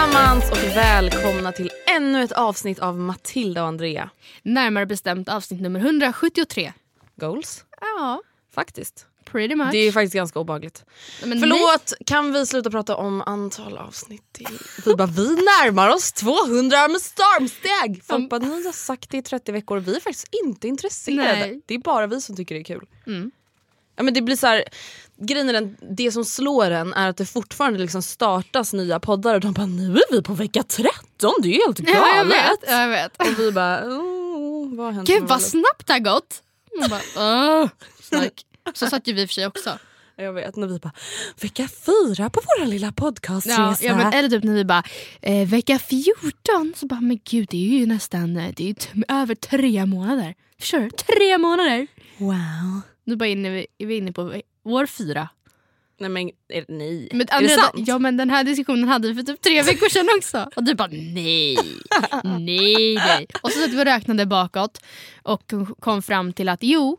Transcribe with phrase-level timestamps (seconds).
[0.00, 4.10] Allesammans och välkomna till ännu ett avsnitt av Matilda och Andrea.
[4.42, 6.72] Närmare bestämt avsnitt nummer 173.
[7.16, 7.64] Goals?
[7.80, 8.22] Ja,
[8.54, 9.06] Faktiskt.
[9.24, 9.68] pretty much.
[9.72, 10.84] Det är faktiskt ganska obehagligt.
[11.24, 14.58] Men Förlåt, kan vi sluta prata om antal avsnitt till?
[14.84, 18.04] Vi bara, vi närmar oss 200 med stormsteg!
[18.04, 21.40] Folk bara, ni har sagt det i 30 veckor och vi är faktiskt inte intresserade.
[21.40, 21.60] Nej.
[21.66, 22.86] Det är bara vi som tycker det är kul.
[23.06, 23.30] Mm.
[23.96, 24.64] Ja, men det blir så här,
[25.20, 29.34] grejen är den, det som slår en är att det fortfarande liksom startas nya poddar
[29.34, 32.00] och de bara nu är vi på vecka 13, det är ju helt galet.
[32.00, 32.70] Ja, jag vet.
[32.70, 33.20] Jag vet.
[33.20, 36.42] Och vi bara, oh, vad hänt Gud vad snabbt det har gått.
[36.80, 37.00] Man bara,
[37.62, 37.68] "Åh."
[38.02, 38.44] Snack.
[38.74, 39.78] Så satt ju vi för sig också.
[40.16, 40.92] Jag vet när vi bara,
[41.40, 43.60] vecka fyra på vår lilla podcastresa.
[43.60, 44.82] Ja, ja, men, eller typ när vi bara,
[45.22, 46.72] eh, vecka 14.
[46.76, 50.34] Så bara, men gud det är ju nästan eh, det är över tre månader.
[50.60, 50.90] Förstår du?
[50.90, 51.86] Tre månader.
[52.18, 52.80] Wow.
[53.04, 55.28] Nu bara inne, är vi inne på år fyra.
[55.98, 57.72] Nej men är, nej, Men, är det sant?
[57.74, 60.50] Ja men den här diskussionen hade vi för typ tre veckor sedan också.
[60.56, 61.58] Och du bara nej,
[62.24, 63.26] nej, nej.
[63.42, 64.82] Och så satt vi och räknade bakåt
[65.22, 66.98] och kom fram till att jo,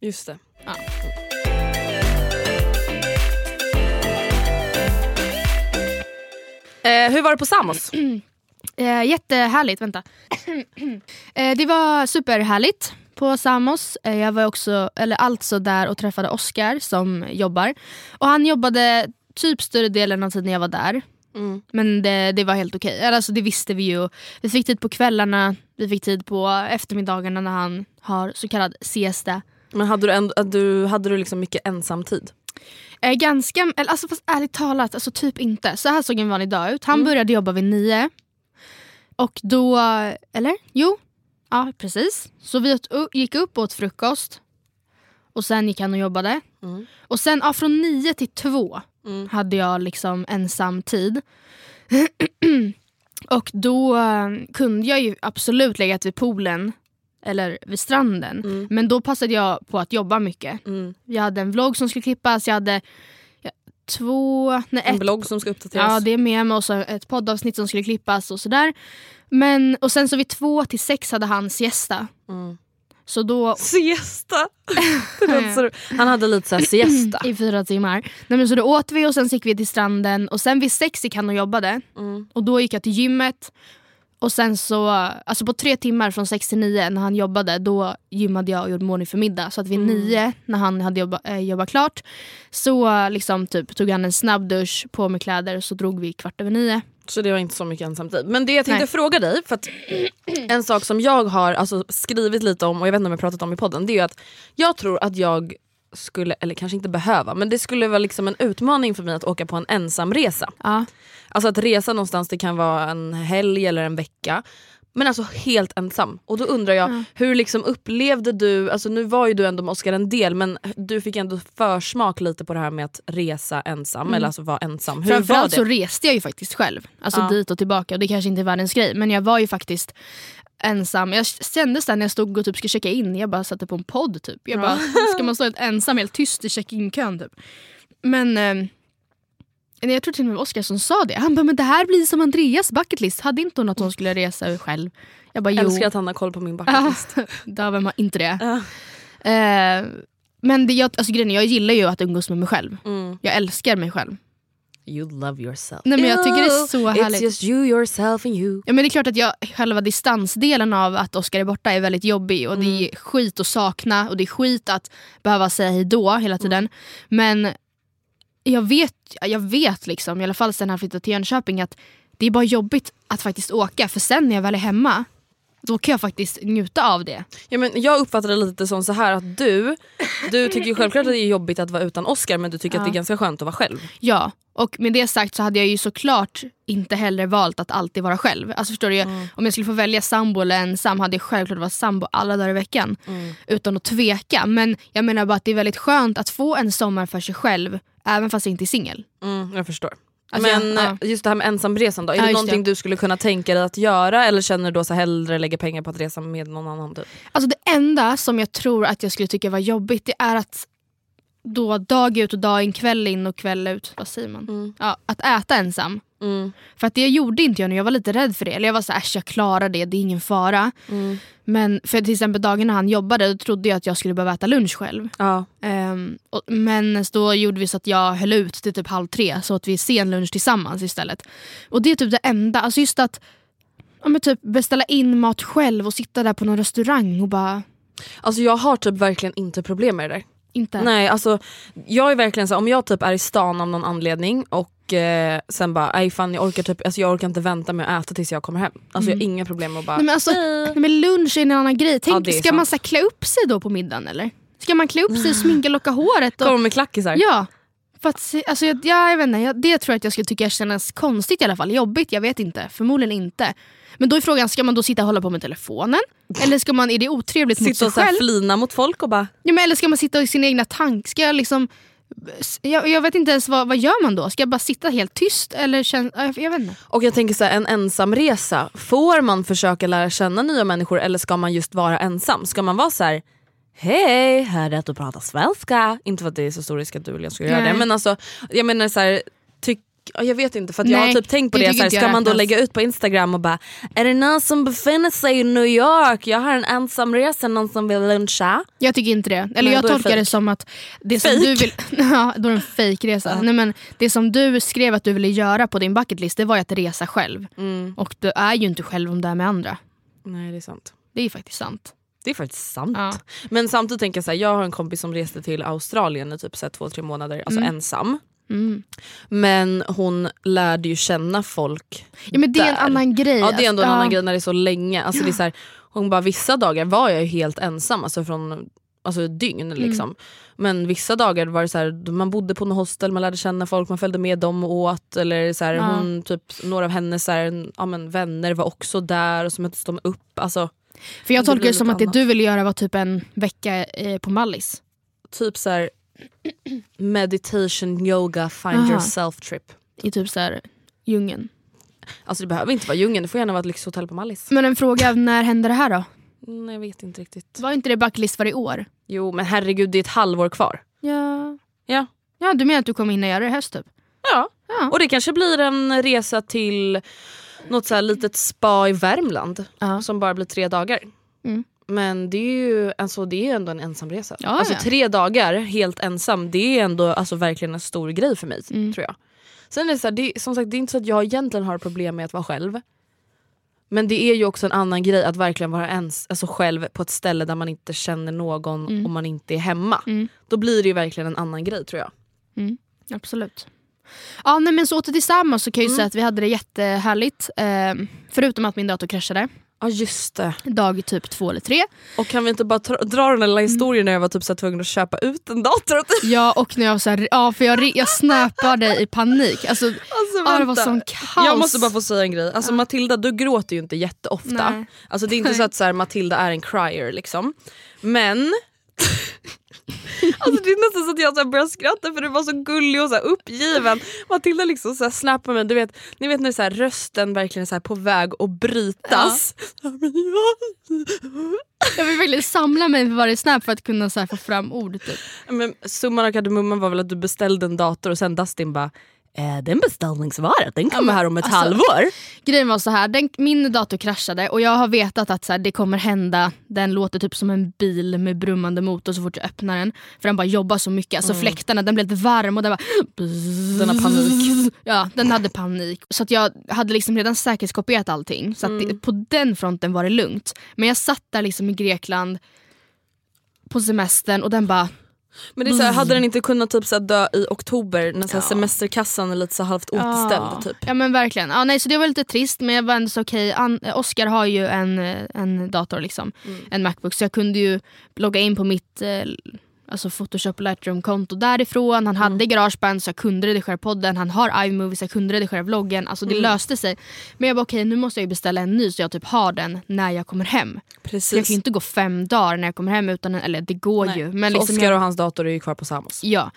[0.00, 0.38] Just det.
[0.64, 0.74] Ja.
[6.90, 7.90] Eh, hur var det på Samos?
[8.76, 9.80] eh, jättehärligt.
[9.80, 10.02] Vänta.
[11.34, 13.98] eh, det var superhärligt på Samos.
[14.04, 17.74] Eh, jag var också, eller alltså där och träffade Oscar som jobbar.
[18.18, 21.02] Och han jobbade typ större delen av tiden jag var där.
[21.34, 21.62] Mm.
[21.72, 22.98] Men det, det var helt okej.
[22.98, 24.08] Eller Alltså, det visste vi ju.
[24.40, 28.74] Vi fick tid på kvällarna, vi fick tid på eftermiddagarna när han har så kallad
[28.80, 29.42] siesta.
[29.72, 32.30] Men hade du, ändå, du, hade du liksom mycket ensamtid?
[33.00, 35.76] Eh, ganska, eller, alltså, fast ärligt talat, alltså, typ inte.
[35.76, 36.84] Så här såg en vanlig dag ut.
[36.84, 37.04] Han Mm.
[37.04, 38.10] började jobba vid nio.
[39.16, 39.78] Och då,
[40.32, 40.56] eller?
[40.72, 40.98] Jo,
[41.52, 42.28] ja precis.
[42.40, 44.40] Så vi åt, gick upp och åt frukost.
[45.32, 46.40] Och sen gick han och jobbade.
[46.62, 46.86] Mm.
[47.00, 49.28] Och sen ja, från nio till två Mm.
[49.28, 51.20] hade jag liksom ensam tid.
[53.30, 56.72] och då eh, kunde jag ju absolut legat vid poolen
[57.24, 58.40] eller vid stranden.
[58.44, 58.66] Mm.
[58.70, 60.66] Men då passade jag på att jobba mycket.
[60.66, 60.94] Mm.
[61.04, 62.80] Jag hade en vlogg som skulle klippas, jag hade
[63.86, 64.50] två...
[64.70, 65.92] Nej, En ett, blogg som ska uppdateras?
[65.92, 68.72] ja, det är med mig och så ett poddavsnitt som skulle klippas och sådär.
[69.28, 72.06] Men, och sen så vid två till sex hade han siesta.
[72.28, 72.58] Mm.
[73.04, 74.48] Så då Siesta!
[75.98, 77.20] Han hade lite såhär siesta.
[77.24, 78.00] i fyra timmar.
[78.26, 80.72] Nej, men så då åt vi och sen gick vi till stranden och sen vid
[80.72, 81.80] sex gick han och jobbade.
[81.98, 82.28] Mm.
[82.32, 83.52] Och då gick jag till gymmet.
[84.22, 84.88] Och sen så,
[85.26, 88.70] alltså på tre timmar från sex till nio när han jobbade, då gymmade jag och
[88.70, 89.50] gjorde morning för middag.
[89.50, 92.02] Så att vid nio, när han hade jobba, äh, jobbat klart,
[92.50, 96.12] så liksom typ, tog han en snabb dusch, på med kläder och så drog vi
[96.12, 96.80] kvart över nio.
[97.06, 98.26] Så det var inte så mycket ensamtid.
[98.26, 98.88] Men det jag tänkte Nej.
[98.88, 99.58] fråga dig, för
[100.26, 103.20] en sak som jag har alltså, skrivit lite om och jag vet inte om jag
[103.20, 104.18] pratat om i podden, det är ju att
[104.54, 105.54] jag tror att jag
[105.92, 109.24] skulle, eller kanske inte behöva, men det skulle vara liksom en utmaning för mig att
[109.24, 110.48] åka på en ensamresa.
[110.62, 110.84] Ja.
[111.28, 114.42] Alltså att resa någonstans, det kan vara en helg eller en vecka.
[114.94, 116.18] Men alltså helt ensam.
[116.24, 119.72] Och då undrar jag, hur liksom upplevde du, alltså nu var ju du ändå med
[119.72, 123.60] Oscar en del men du fick ändå försmak lite på det här med att resa
[123.60, 125.02] ensam, eller alltså vara ensam.
[125.02, 125.56] Hur var Framförallt det?
[125.56, 126.86] så reste jag ju faktiskt själv.
[127.00, 127.28] Alltså Ja.
[127.28, 129.94] dit och tillbaka och det kanske inte är världens grej men jag var ju faktiskt
[130.62, 131.12] ensam.
[131.12, 133.74] Jag kände sen när jag stod och typ skulle checka in, jag bara satte på
[133.74, 134.40] en podd typ.
[134.44, 134.78] Jag bara,
[135.14, 137.32] ska man stå helt ensam, helt tyst i check-in-kön typ.
[138.02, 138.68] Men eh,
[139.80, 141.14] jag tror till och med Oskar som sa det.
[141.14, 143.20] Han bara, men det här blir som Andreas bucketlist.
[143.20, 144.90] Hade inte hon att hon skulle resa själv?
[145.32, 145.60] Jag bara, jo.
[145.60, 147.32] älskar att han har koll på min Ja, bucketlist.
[147.44, 148.38] då vem har inte det?
[148.40, 148.56] Ja.
[149.30, 149.86] Eh,
[150.40, 152.76] men det, jag, alltså, grejen, jag gillar ju att umgås med mig själv.
[152.84, 153.18] Mm.
[153.22, 154.16] Jag älskar mig själv.
[154.86, 155.80] You love yourself.
[155.84, 157.22] Nej, men jag tycker det är så It's härligt.
[157.22, 158.62] just you, yourself and you.
[158.66, 161.80] Ja, men det är klart att jag, själva distansdelen av att Oskar är borta är
[161.80, 162.82] väldigt jobbig och det Mm.
[162.84, 164.90] är skit att sakna och det är skit att
[165.22, 166.58] behöva säga hejdå hela tiden.
[166.58, 166.70] Mm.
[167.42, 167.52] Men
[168.44, 171.76] jag vet, jag vet liksom, i alla fall sen han flyttade till Jönköping att
[172.16, 175.04] det är bara jobbigt att faktiskt åka för sen när jag väl är hemma
[175.66, 177.24] då kan jag faktiskt njuta av det.
[177.48, 179.76] Ja, men jag uppfattar det lite som så här att du,
[180.30, 182.78] du tycker ju självklart att det är jobbigt att vara utan Oscar men du tycker
[182.78, 183.78] att det är ganska skönt att vara själv.
[184.00, 188.02] Ja, och med det sagt så hade jag ju såklart inte heller valt att alltid
[188.02, 188.52] vara själv.
[188.56, 189.28] Alltså förstår du, Mm.
[189.34, 192.50] om jag skulle få välja sambo eller ensam hade jag självklart varit sambo alla dagar
[192.50, 192.96] i veckan.
[193.06, 193.34] Mm.
[193.46, 194.46] Utan att tveka.
[194.46, 197.34] Men jag menar bara att det är väldigt skönt att få en sommar för sig
[197.34, 199.04] själv även fast jag inte är singel.
[199.22, 199.94] Mm, jag förstår.
[200.32, 201.06] Alltså, men ja.
[201.06, 202.70] just det här med ensamresan då, är Ja, det någonting det.
[202.70, 205.82] du skulle kunna tänka dig att göra eller känner du då så hellre lägga pengar
[205.82, 206.94] på att resa med någon annan?
[206.94, 207.04] Typ?
[207.32, 210.66] Alltså det enda som jag tror att jag skulle tycka var jobbigt det är att
[211.44, 214.74] då dag ut och dag in, kväll in och kväll ut, vad säger man?
[214.78, 216.00] Ja, att äta ensam.
[216.22, 216.52] Mm.
[216.76, 218.52] För att det gjorde inte jag nu, jag var lite rädd för det.
[218.52, 220.72] Eller jag var så här, äsch jag klarar det, det är ingen fara.
[221.44, 224.34] Men för till exempel dagen när han jobbade då trodde jag att jag skulle behöva
[224.34, 225.08] äta lunch själv.
[225.18, 225.44] Ja.
[225.62, 229.42] Ehm, och, men då gjorde vi så att jag höll ut till typ halv tre
[229.42, 231.22] så att vi sen lunch tillsammans istället.
[231.68, 233.20] Och det är typ det enda, alltså just att
[234.02, 237.62] ja, men typ beställa in mat själv och sitta där på någon restaurang och bara
[238.20, 240.24] Alltså jag har typ verkligen inte problem med det där.
[240.52, 240.82] inte.
[240.82, 241.38] Nej alltså
[241.86, 245.40] jag är verkligen så om jag typ är i stan av någon anledning och eh,
[245.48, 248.14] sen bara nej fan jag orkar, typ, alltså jag orkar inte vänta med att äta
[248.14, 248.72] tills jag kommer hem.
[248.92, 251.42] Alltså jag har inga problem med att bara Nej, men alltså, nej, men lunch är
[251.42, 252.00] en annan grej.
[252.00, 252.56] Tänk, är ska sant.
[252.56, 254.30] man så här, klä upp sig då på middagen eller?
[254.58, 256.40] Ska man klä upp sig, sminka, locka håret?
[256.40, 257.16] Och, komma med klackisar.
[257.18, 257.46] Ja.
[258.02, 260.12] För att, se- alltså, jag, ja, jag vet inte, jag, det tror jag att jag
[260.12, 261.70] skulle tycka kännas konstigt i alla fall.
[261.72, 262.68] Jobbigt, jag vet inte.
[262.72, 263.54] Förmodligen inte.
[263.98, 266.00] Men då är frågan, ska man då sitta och hålla på med telefonen?
[266.40, 268.16] Eller ska man, är det otrevligt mot Sitta sig och så här själv?
[268.18, 271.08] flina mot folk och bara Ja, men, eller ska man sitta i sina egna tankar?
[271.08, 271.68] Ska jag liksom...
[272.62, 274.30] Jag, jag vet inte ens vad, vad gör man då?
[274.30, 275.52] Ska jag bara sitta helt tyst?
[275.54, 276.74] Eller känna, jag, vet inte.
[276.82, 281.18] Och jag tänker så här, en ensamresa, får man försöka lära känna nya människor eller
[281.18, 282.46] ska man just vara ensam?
[282.46, 283.22] Ska man vara så här.
[283.74, 285.98] Hej, hörde att du pratar svenska.
[286.04, 287.74] Inte för att det är så stor risk att du eller jag skulle göra det
[287.74, 288.16] men alltså
[288.50, 289.22] jag menar så här,
[290.14, 291.96] jag vet inte för jag har typ tänkt på det det, tycker så här, inte
[291.96, 293.58] jag ska man då lägga ut på instagram och bara
[293.94, 296.26] Är det någon som befinner sig i New York?
[296.26, 298.64] Jag har en ensamresa, någon som vill luncha?
[298.78, 299.48] Jag tycker inte det.
[299.54, 300.66] Eller Nej, jag tolkar det som att
[301.00, 301.72] det som du vill...
[301.90, 303.42] ja, då är det en fejkresa.
[303.42, 306.56] Nej, men det som du skrev att du ville göra på din bucketlist det var
[306.56, 307.46] ju att resa själv.
[307.58, 307.94] Mm.
[307.96, 309.76] Och du är ju inte själv om du är med andra.
[310.24, 310.92] Nej det är sant.
[311.14, 311.94] Det är faktiskt sant.
[312.24, 312.96] Det är faktiskt sant.
[312.96, 313.12] Ja.
[313.50, 316.38] Men samtidigt tänker jag så här, jag har en kompis som reste till Australien i
[316.38, 318.18] typ så här, två, tre månader, alltså ensam.
[318.52, 318.82] Mm.
[319.28, 322.82] Men hon lärde ju känna folk Ja, men det är en där.
[322.82, 323.38] annan grej.
[323.38, 324.10] Ja det är ändå en Alltså, annan ja.
[324.10, 325.02] grej när det är så länge.
[325.02, 325.52] Alltså, det är så här,
[325.92, 328.68] hon bara vissa dagar var jag ju helt ensam, alltså från
[329.02, 329.72] alltså, dygn.
[329.72, 329.78] Mm.
[329.88, 330.14] Liksom.
[330.56, 333.66] Men vissa dagar var det så här, man bodde på något hostel, man lärde känna
[333.66, 335.16] folk, man följde med dem och åt.
[335.16, 335.82] Eller så här, Ja.
[335.82, 339.62] hon, typ, några av hennes så här, ja, men, vänner var också där och så
[339.62, 340.38] möttes de upp.
[340.38, 340.68] Alltså,
[341.26, 342.12] För jag det tolkar det som att det annat.
[342.14, 344.82] du ville göra var typ en vecka eh, på Mallis.
[345.30, 345.88] typ så
[346.98, 348.90] meditation, yoga, find Aha.
[348.92, 349.72] yourself trip.
[350.02, 350.60] I typ så här
[351.04, 351.48] djungeln.
[352.24, 354.50] Alltså det behöver inte vara djungeln, det får gärna vara ett lyxhotell på Mallis.
[354.50, 356.04] Men en fråga, när hände det här då?
[356.52, 357.58] Mm, jag vet inte riktigt.
[357.60, 358.84] Var inte det bucketlist för i år?
[359.06, 360.82] Jo men herregud det är ett halvår kvar.
[361.00, 361.58] Ja.
[361.86, 362.06] Ja.
[362.38, 363.86] Ja, du menar att du kommer hinna göra det i höst typ?
[364.32, 364.48] Ja.
[364.68, 364.88] Ja.
[364.92, 367.00] Och det kanske blir en resa till
[367.68, 370.02] något så här litet spa i Värmland Ja.
[370.02, 370.98] som bara blir tre dagar.
[371.44, 371.64] Mm.
[371.86, 374.36] Men det är ju alltså, det är ändå en ensamresa.
[374.40, 374.80] Ja, alltså ja.
[374.80, 378.60] tre dagar helt ensam det är ändå alltså, verkligen en stor grej för mig.
[378.70, 378.92] Mm.
[378.92, 379.14] tror jag.
[379.68, 381.24] Sen är det, så här, det, är- som sagt, det är inte så att jag
[381.24, 382.80] egentligen har problem med att vara själv.
[383.88, 387.02] Men det är ju också en annan grej att verkligen vara ens, alltså själv på
[387.02, 389.04] ett ställe där man inte känner någon Mm.
[389.04, 390.02] och man inte är hemma.
[390.06, 390.28] Mm.
[390.48, 392.10] Då blir det ju verkligen en annan grej tror jag.
[393.16, 393.66] Absolut.
[394.44, 395.96] Ja, nej, men så åter tillsammans så kan jag ju Mm.
[395.96, 397.50] säga att vi hade det jättehärligt.
[397.56, 397.94] Eh,
[398.30, 399.48] förutom att min dator kraschade.
[399.82, 400.54] Ja just det.
[400.64, 401.84] Dag typ två eller tre.
[402.16, 404.54] Och kan vi inte bara dra den här lilla historien när jag var typ så
[404.54, 406.02] tvungen att köpa ut en dator?
[406.22, 409.64] Ja och när jag så här, ja för jag, jag snappade i panik.
[409.64, 411.46] Alltså, Alltså, ja, det var sån kaos.
[411.46, 412.52] Jag måste bara få säga en grej.
[412.52, 414.70] Alltså Matilda du gråter ju inte jätteofta.
[414.70, 414.86] Nej.
[415.08, 417.54] Alltså det är inte så att så här, Matilda är en crier liksom.
[418.00, 418.52] Men
[420.38, 423.02] Alltså det är nästan så att jag så börjar skratta för du var så gullig
[423.02, 424.00] och så uppgiven.
[424.28, 427.80] Matilda liksom så snappar mig, du vet, ni vet när så rösten verkligen är så
[427.80, 429.54] på väg att brytas.
[431.96, 434.92] Jag vill verkligen samla mig för varje snap för att kunna så få fram ord.
[434.92, 435.18] Typ.
[435.48, 438.90] Men summan av kardemumman var väl att du beställde en dator och sen Dustin bara
[439.38, 442.10] eh, den beställningsvara, den kommer men här om ett alltså- halvår.
[442.44, 445.58] Grejen var så här, den, min dator kraschade och jag har vetat att så här,
[445.58, 446.52] det kommer hända.
[446.66, 449.92] Den låter typ som en bil med brummande motor så fort jag öppnar den.
[450.20, 451.16] För den bara jobbar så mycket.
[451.16, 452.78] Alltså fläktarna, den blev lite varm och den bara...
[453.78, 454.74] Den har panik.
[454.84, 456.02] Ja, den hade panik.
[456.10, 458.54] Så att jag hade liksom redan säkerhetskopierat allting.
[458.54, 460.52] Så att det, på den fronten var det lugnt.
[460.76, 462.38] Men jag satt där liksom i Grekland
[463.70, 464.88] på semestern och den bara...
[465.54, 468.26] Men det är så här, hade den inte kunnat typ så dö i oktober när
[468.26, 470.42] så här, semesterkassan är lite så halvt återställd?
[470.52, 470.60] Ja.
[470.64, 470.76] Typ.
[470.86, 471.50] Ja men verkligen.
[471.50, 473.52] Ja, nej, så det var lite trist men jag var ändå så okej.
[473.52, 476.32] An- Oscar har ju en, eh, en dator, liksom.
[476.70, 477.80] en Macbook, så jag kunde ju
[478.16, 479.08] logga in på mitt eh,
[479.92, 482.06] alltså Photoshop Lightroom-konto därifrån.
[482.06, 484.16] Han hade Garageband så jag kunde redigera podden.
[484.16, 486.08] Han har iMovie så jag kunde redigera vloggen.
[486.08, 486.96] Alltså det löste sig.
[487.38, 489.80] Men jag bara okej nu måste jag beställa en ny så jag typ har den
[489.86, 490.80] när jag kommer hem.
[491.02, 491.32] Precis.
[491.36, 493.74] Jag kan ju inte gå fem dagar när jag kommer hem utan en, eller det
[493.74, 494.18] går Nej.
[494.18, 494.32] ju.
[494.32, 496.24] Men så liksom Oscar jag- och hans dator är ju kvar på Samos.
[496.24, 496.50] Ja.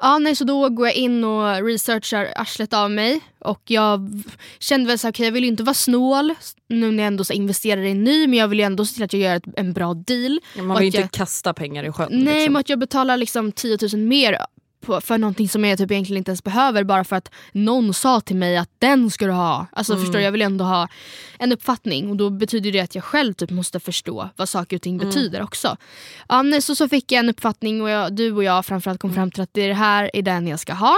[0.00, 3.20] ja nej, så då går jag in och researchar arslet av mig.
[3.44, 4.22] Och jag
[4.58, 6.34] kände väl så här, okej jag vill ju inte vara snål
[6.68, 8.94] nu när jag ändå så investerar i en ny men jag vill ju ändå se
[8.94, 10.40] till att jag gör ett, en bra deal.
[10.56, 12.08] Man Och vill ju inte jag, kasta pengar i sjön.
[12.10, 12.52] Nej liksom.
[12.52, 14.38] men att jag betalar liksom 10 000 mer
[14.86, 18.20] på, för någonting som jag typ egentligen inte ens behöver bara för att någon sa
[18.20, 19.66] till mig att den ska du ha.
[19.72, 20.04] Alltså Mm.
[20.04, 20.88] förstår jag vill ändå ha
[21.38, 24.82] en uppfattning och då betyder det att jag själv typ måste förstå vad saker och
[24.82, 25.06] ting Mm.
[25.08, 25.76] betyder också.
[26.28, 29.14] Ja, nej, så, så fick jag en uppfattning och jag, du och jag framförallt kom
[29.14, 30.96] fram till att det här är den jag ska ha.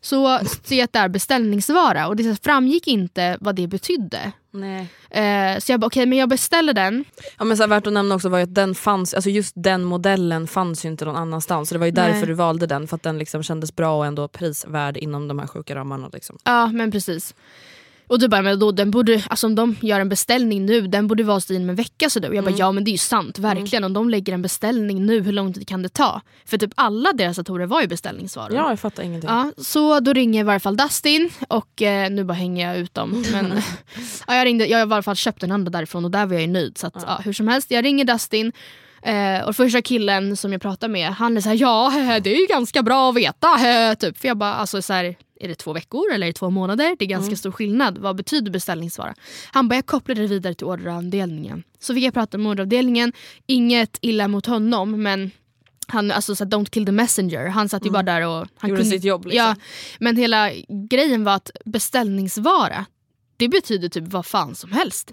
[0.00, 4.32] Så det är beställningsvara och det framgick inte vad det betydde.
[4.50, 4.88] Nej.
[5.10, 7.04] Eh, så jag bara okej men jag beställer den.
[7.38, 9.84] Ja, men så här, värt att nämna också var att den fanns, alltså just den
[9.84, 11.68] modellen fanns ju inte någon annanstans.
[11.68, 12.12] Så det var ju Nej.
[12.12, 15.38] därför du valde den, för att den liksom kändes bra och ändå prisvärd inom de
[15.38, 16.08] här sjuka ramarna.
[16.12, 16.38] Liksom.
[16.44, 17.34] Ja men precis.
[18.08, 21.06] Och du bara, men då, den borde, alltså om de gör en beställning nu, den
[21.06, 22.10] borde vara hos dig inom en vecka.
[22.10, 22.34] Så då.
[22.34, 23.84] Jag bara, ja men det är ju sant, verkligen.
[23.84, 26.20] Om de lägger en beställning nu, hur lång tid kan det ta?
[26.44, 28.54] För typ alla deras datorer var ju beställningsvaror.
[28.54, 29.30] Ja, jag fattar ingenting.
[29.30, 32.94] Ja, så då ringer i varje fall Dustin och eh, nu bara hänger jag ut
[32.94, 33.24] dem.
[33.32, 33.62] Men,
[34.26, 36.32] ja, jag, ringde, jag har i alla fall köpt den andra därifrån och där var
[36.32, 36.78] jag ju nöjd.
[36.78, 37.20] Så att, ja.
[37.24, 38.52] hur som helst, jag ringer Dustin
[39.02, 42.40] eh, och första killen som jag pratar med han är så här, ja det är
[42.40, 43.48] ju ganska bra att veta.
[43.98, 44.18] typ.
[44.18, 46.96] För jag bara, alltså så här, är det två veckor eller är det två månader?
[46.98, 47.98] Det är ganska stor skillnad.
[47.98, 49.14] Vad betyder beställningsvara?
[49.52, 51.62] Han bara, jag kopplade det vidare till orderavdelningen.
[51.78, 53.12] Så fick jag prata med orderavdelningen.
[53.46, 55.30] Inget illa mot honom men
[55.86, 57.46] han, alltså så don't kill the messenger.
[57.46, 58.46] Han satt ju bara där och...
[58.58, 59.38] Han Gjorde sitt jobb, liksom.
[59.38, 59.54] Ja,
[59.98, 60.50] men hela
[60.90, 62.86] grejen var att beställningsvara,
[63.36, 65.12] det betyder typ vad fan som helst.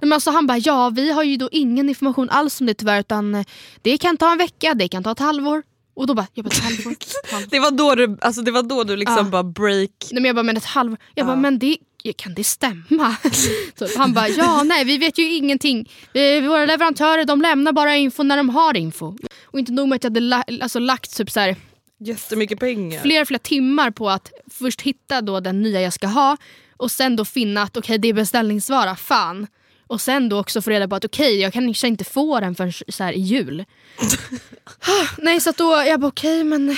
[0.00, 3.00] Men alltså han bara, ja vi har ju då ingen information alls om det tyvärr
[3.00, 3.44] utan eh,
[3.82, 5.62] det kan ta en vecka, det kan ta ett halvår.
[5.94, 6.94] Och då bara, jag bara ett halvår?
[7.32, 7.50] Halvår.
[7.50, 9.22] Det var då du, alltså, det var då du liksom Ja.
[9.22, 9.90] bara break...
[10.10, 10.98] Nej, men jag bara, men ett halvår?
[11.14, 11.76] Jag bara, men det,
[12.16, 13.16] kan det stämma?
[13.78, 15.90] så han bara, ja nej vi vet ju ingenting.
[16.48, 19.16] Våra leverantörer de lämnar bara info när de har info.
[19.44, 21.56] Och inte nog med att jag hade la, alltså, lagt typ så här,
[22.00, 23.00] Jättemycket pengar.
[23.02, 26.36] flera, flera timmar på att först hitta då den nya jag ska ha
[26.76, 29.46] och sen då finna att okej det är beställningsvara, fan.
[29.92, 32.54] Och sen då också få reda på att okej jag kan kanske inte få den
[32.54, 33.64] förrän så här i jul.
[35.18, 36.68] Nej så att då, jag bara okej men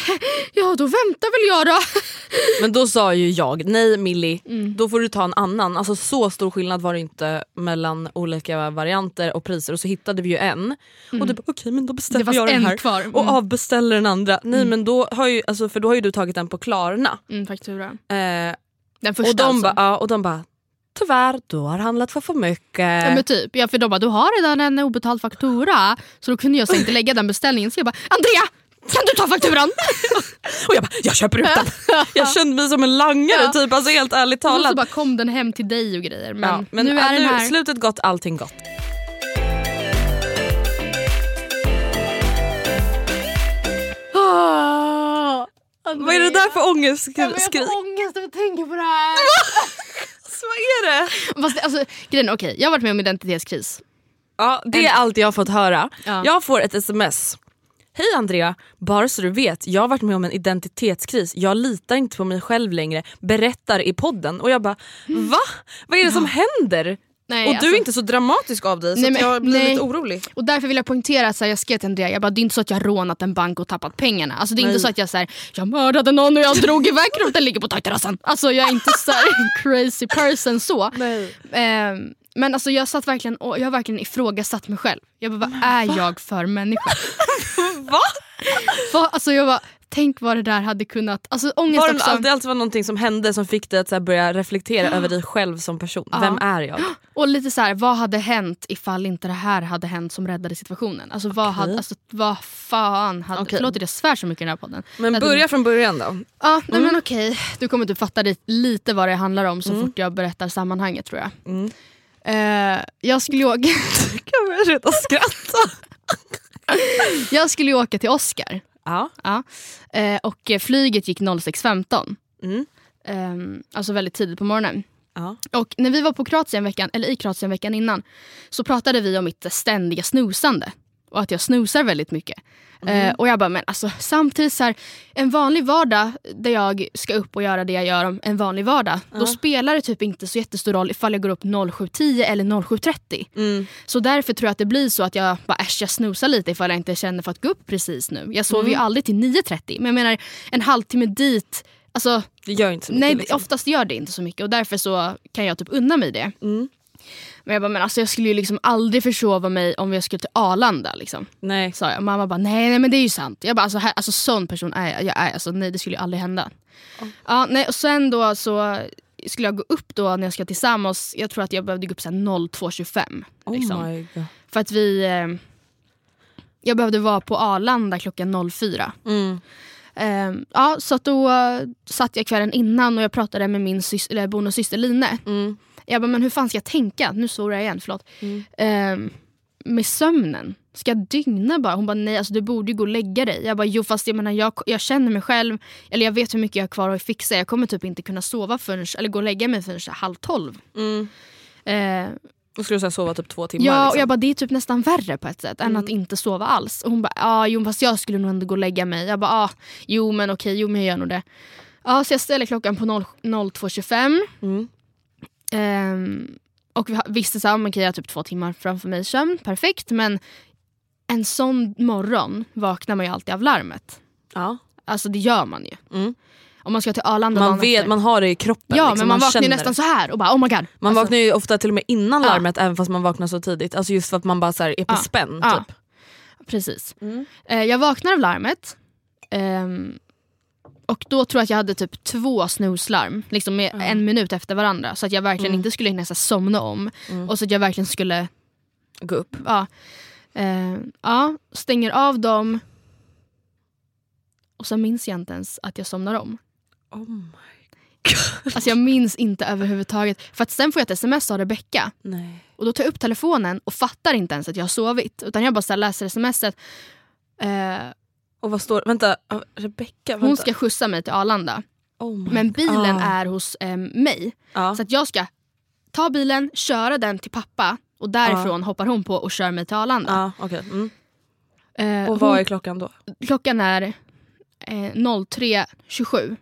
[0.53, 1.81] ja då väntar väl jag då.
[2.61, 4.77] Men då sa ju jag, nej Millie, Mm.
[4.77, 5.77] då får du ta en annan.
[5.77, 10.23] Alltså så stor skillnad var det inte mellan olika varianter och priser och så hittade
[10.23, 10.77] vi ju en.
[11.21, 13.01] Och du bara okej men då beställer jag den en här kvar.
[13.01, 13.15] Mm.
[13.15, 14.41] och avbeställer den andra.
[14.43, 17.19] Nej men då har ju, alltså, för då har ju du tagit den på Klarna.
[17.31, 17.85] Mm, faktura.
[17.87, 18.55] Eh,
[19.01, 19.63] Den första och, de alltså.
[19.63, 20.45] ba, ja, och de bara
[20.99, 22.79] tyvärr du har handlat för för mycket.
[23.05, 25.97] Ja men typ, ja, för de bara du har redan en obetald faktura.
[26.21, 27.71] Så då kunde jag så inte lägga den beställningen.
[27.71, 28.43] Så jag bara Andrea!
[28.93, 29.71] Kan du ta fakturan?
[30.69, 31.67] Och jag bara jag köper ut den.
[32.15, 33.53] jag kände mig som en langare Ja.
[33.53, 34.77] typ, alltså helt ärligt Och så talat.
[34.77, 36.35] bara kom den hem till dig och grejer.
[36.35, 37.49] Men, ja, men nu är ja, den här.
[37.49, 38.53] Slutet gott, allting gott.
[44.15, 45.47] Ah,
[45.85, 47.19] Vad är det där för ångestskrik?
[47.19, 49.17] Jag får ångest av att tänka på det här.
[50.51, 51.11] Vad är det?
[51.43, 53.81] Fast, alltså, grejen, okej, jag har varit med om identitetskris.
[54.37, 55.91] Ja, det är allt jag har fått höra.
[56.07, 56.23] Ja.
[56.25, 57.39] Jag får ett sms.
[57.97, 61.37] Hej Andrea, bara så du vet, jag har varit med om en identitetskris.
[61.37, 63.03] Jag litar inte på mig själv längre.
[63.21, 64.41] Berättar i podden.
[64.41, 64.77] Och jag bara,
[65.09, 65.39] va?
[65.87, 66.97] Vad är det som händer?
[67.29, 69.53] Nej, och du alltså- är inte så dramatisk av dig så Nej, men- jag blir
[69.53, 69.69] nej.
[69.71, 70.25] lite orolig.
[70.35, 72.41] Och därför vill jag poängtera att så här, jag skrev till Andrea, jag bara, det
[72.41, 74.35] är inte så att jag rånat en bank och tappat pengarna.
[74.35, 74.73] Alltså, det är Nej.
[74.73, 77.61] inte så att jag, så här, jag mördade någon och jag drog iväg kroppen, ligger
[77.61, 78.19] på takterrassen.
[78.23, 79.25] Alltså jag är inte så här,
[79.63, 80.91] crazy person så.
[81.53, 85.01] Ehm, men alltså, jag satt verkligen och jag har verkligen ifrågasatt mig själv.
[85.19, 86.91] Jag bara, vad är jag för människa?
[87.79, 87.99] Va?
[88.93, 89.61] Vad- alltså, jag bara,
[89.95, 91.27] tänk vad det där hade kunnat...
[91.29, 92.11] Alltså, ångest Var det också.
[92.11, 95.23] alltid, alltid var någonting som hände som fick dig att så börja reflektera över dig
[95.23, 96.09] själv som person?
[96.13, 96.19] Ja.
[96.21, 96.81] Vem är jag?
[97.15, 100.55] Och lite så här, vad hade hänt ifall inte det här hade hänt som räddade
[100.55, 101.13] situationen?
[101.13, 103.43] Alltså vad, hade, alltså, vad fan hade...
[103.43, 103.57] Okej.
[103.57, 104.83] Förlåt att jag svär så mycket i den här podden.
[104.99, 106.17] Men Det hade- börja från början då.
[106.43, 107.39] Ja, nej, men okej.
[107.59, 111.07] Du kommer typ fatta det, lite vad det handlar om så fort jag berättar sammanhanget
[111.07, 111.31] tror jag.
[111.55, 111.71] Mm.
[112.25, 113.59] Eh, jag, skulle åka,
[114.33, 115.59] Jag börjar redan skratta.
[117.31, 118.61] jag skulle åka till Oscar.
[118.85, 119.11] Ja.
[119.23, 119.43] Ja.
[119.93, 122.17] Eh, och eh, flyget gick 06.15.
[122.43, 122.67] Mm.
[123.05, 124.83] Ehm, alltså väldigt tidigt på morgonen.
[125.15, 125.37] Ja.
[125.53, 128.03] Och när vi var på Kroatien veckan, eller i Kroatien veckan innan
[128.51, 130.73] så pratade vi om mitt ständiga snusande.
[131.11, 132.39] Och att jag snusar väldigt mycket.
[132.87, 134.75] Eh, och jag bara, men alltså samtidigt så här,
[135.15, 138.65] en vanlig vardag där jag ska upp och göra det jag gör om en vanlig
[138.65, 139.01] vardag.
[139.19, 143.27] Då spelar det typ inte så jättestor roll ifall jag går upp 07.10 eller 07.30.
[143.37, 143.67] Mm.
[143.87, 146.51] Så därför tror jag att det blir så att jag bara äsch, jag snusar lite
[146.51, 148.29] ifall jag inte känner för att gå upp precis nu.
[148.33, 150.19] Jag sover ju aldrig till 9.30 men jag menar
[150.51, 153.07] en halvtimme dit, alltså Det gör inte så mycket.
[153.07, 153.37] Nej, liksom.
[153.37, 156.33] oftast gör det inte så mycket och därför så kan jag typ unna mig det.
[157.45, 160.19] Men jag bara, men alltså jag skulle ju liksom aldrig försova mig om jag skulle
[160.19, 160.95] till Arlanda.
[160.95, 161.73] Liksom, Nej.
[161.73, 162.03] sa jag.
[162.03, 163.39] Mamma bara, nej, nej men det är ju sant.
[163.45, 165.03] Jag bara, alltså, här, alltså sån person är jag.
[165.05, 166.51] jag är, alltså, nej det skulle ju aldrig hända.
[167.27, 168.79] Ja, nej, och sen då så
[169.27, 171.15] skulle jag gå upp då när jag ska till Samos.
[171.17, 173.25] Jag tror att jag behövde gå upp så här 02.25.
[173.45, 173.83] Oh Liksom.
[173.83, 174.25] my god.
[174.53, 175.05] För att vi...
[175.05, 175.41] Eh,
[176.67, 178.93] jag behövde vara på Arlanda klockan 04.
[179.07, 179.41] Mm.
[179.95, 181.31] Ehm, ja, så då
[181.85, 183.83] satt jag kvällen innan och jag pratade med min
[184.29, 185.07] bonussyster Line.
[185.27, 185.57] Mm.
[185.87, 187.13] Jag bara, men hur fan ska jag tänka?
[187.13, 188.07] Nu svor jag igen, förlåt.
[188.59, 189.11] Ehm,
[189.65, 190.55] med sömnen.
[190.73, 191.75] Ska jag dygna bara?
[191.75, 193.45] Hon bara, nej alltså du borde gå och lägga dig.
[193.45, 195.59] Jag bara, jo fast jag menar jag, jag känner mig själv,
[195.91, 197.37] eller jag vet hur mycket jag har kvar att fixa.
[197.37, 200.59] Jag kommer typ inte kunna sova förrän, eller gå och lägga mig förrän halv tolv.
[200.77, 201.09] Mm.
[202.57, 203.67] Då skulle här sova typ två timmar.
[203.67, 203.99] Ja, och liksom.
[203.99, 206.83] jag bara det är typ nästan värre på ett sätt än att inte sova alls.
[206.83, 209.07] Och hon bara, ja jo fast jag skulle nog ändå gå och lägga mig.
[209.07, 209.51] Jag bara, ah,
[209.87, 211.23] jo men okej, jo men jag gör nog det.
[211.85, 214.21] Ja, så jag ställer klockan på 0 02.25.
[214.43, 214.69] Mm.
[215.55, 216.39] Ehm,
[216.73, 219.39] och vi visste så här, men okej, jag har typ två timmar framför mig sömn,
[219.45, 219.91] perfekt.
[219.91, 220.19] Men
[221.07, 224.01] en sån morgon vaknar man ju alltid av larmet.
[224.35, 224.59] Ja.
[224.85, 225.99] Alltså det gör man ju.
[225.99, 226.15] Mm.
[226.63, 227.89] Om man ska till Arlanda Man, vet, efter.
[227.89, 228.77] man har det i kroppen.
[228.77, 228.99] Ja liksom.
[228.99, 229.75] men man, vaknar ju nästan det.
[229.75, 230.67] så här och bara oh my god.
[230.79, 232.29] Man Alltså, vaknar ju ofta till och med innan Ja.
[232.29, 233.75] larmet även fast man vaknar så tidigt.
[233.75, 234.97] Alltså just för att man bara så är på Ja.
[234.97, 235.41] spänn.
[235.43, 235.65] Ja.
[235.69, 235.77] Typ.
[236.47, 236.95] Precis.
[237.01, 237.27] Mm.
[237.45, 238.77] Eh, jag vaknar av larmet.
[239.31, 239.99] Ehm,
[240.87, 244.55] och då tror jag att jag hade typ två snuslarm, liksom med en minut efter
[244.55, 244.97] varandra.
[244.97, 245.59] Så att jag verkligen Mm.
[245.61, 246.91] inte skulle hinna så somna om.
[247.29, 248.29] Och så att jag verkligen skulle
[249.01, 249.37] Gå upp.
[249.45, 249.67] ja,
[250.35, 252.59] eh, ja, stänger av dem.
[254.57, 256.39] Och sen minns jag inte ens att jag somnar om.
[256.91, 257.25] Oh my.
[258.55, 260.23] Alltså jag minns inte överhuvudtaget.
[260.33, 261.91] För att sen får jag ett sms av Rebecka.
[262.03, 262.45] Nej.
[262.57, 265.23] Och då tar jag upp telefonen och fattar inte ens att jag har sovit.
[265.23, 266.57] Utan jag bara så läser smset.
[267.41, 267.77] Eh,
[268.45, 270.13] Och vad står Vänta, ah, Rebecka.
[270.13, 270.43] hon vänta.
[270.43, 271.63] ska skjutsa mig till Arlanda.
[271.99, 273.01] Oh Men bilen Ah.
[273.21, 274.33] är hos eh, mig.
[274.53, 274.75] Ja.
[274.77, 275.27] Så att jag ska
[275.91, 279.77] ta bilen, köra den till pappa och därifrån hoppar hon på och kör mig till
[279.77, 280.33] Arlanda.
[280.39, 280.63] Okej.
[280.71, 280.91] mm.
[281.79, 282.89] Eh, Och vad hon, är klockan då?
[283.27, 283.83] Klockan är
[284.61, 286.37] eh, 03.27.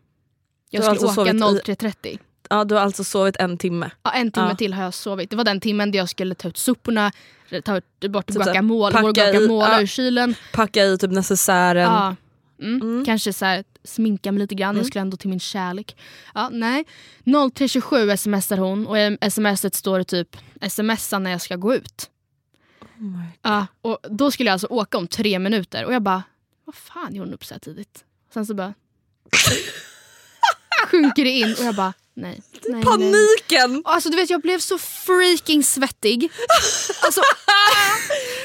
[0.71, 2.19] Jag skulle alltså åka sovit i- 03.30.
[2.51, 3.91] Ja, du har alltså sovit en timme.
[4.03, 5.31] Ja, en timme till har jag sovit.
[5.31, 7.12] Det var den timmen där jag skulle ta ut soporna,
[7.61, 9.83] ta bort att guacamole, vår packa i- guacamole ja.
[9.83, 10.35] ur kylen.
[10.53, 11.83] Packa i typ necessären.
[11.83, 12.17] Ja.
[12.62, 12.81] Mm.
[12.83, 13.05] Mm.
[13.05, 15.97] Kanske så här, sminka mig lite grann, jag skulle ändå till min kärlek.
[16.35, 16.85] Ja, nej.
[17.25, 20.37] 03.27 smsar hon och i smset står det typ
[20.69, 22.11] smsa när jag ska gå ut.
[23.01, 26.23] Oh Ja, och då skulle jag alltså åka om tre minuter och jag bara,
[26.65, 28.05] vad fan gör hon upp så här tidigt?
[28.35, 28.75] Sen så bara
[30.91, 32.42] sjunker det in och jag bara, nej.
[32.62, 32.83] nej nej.
[32.85, 33.83] Paniken!
[33.85, 36.33] Alltså du vet jag blev så freaking svettig.
[37.05, 37.20] Alltså,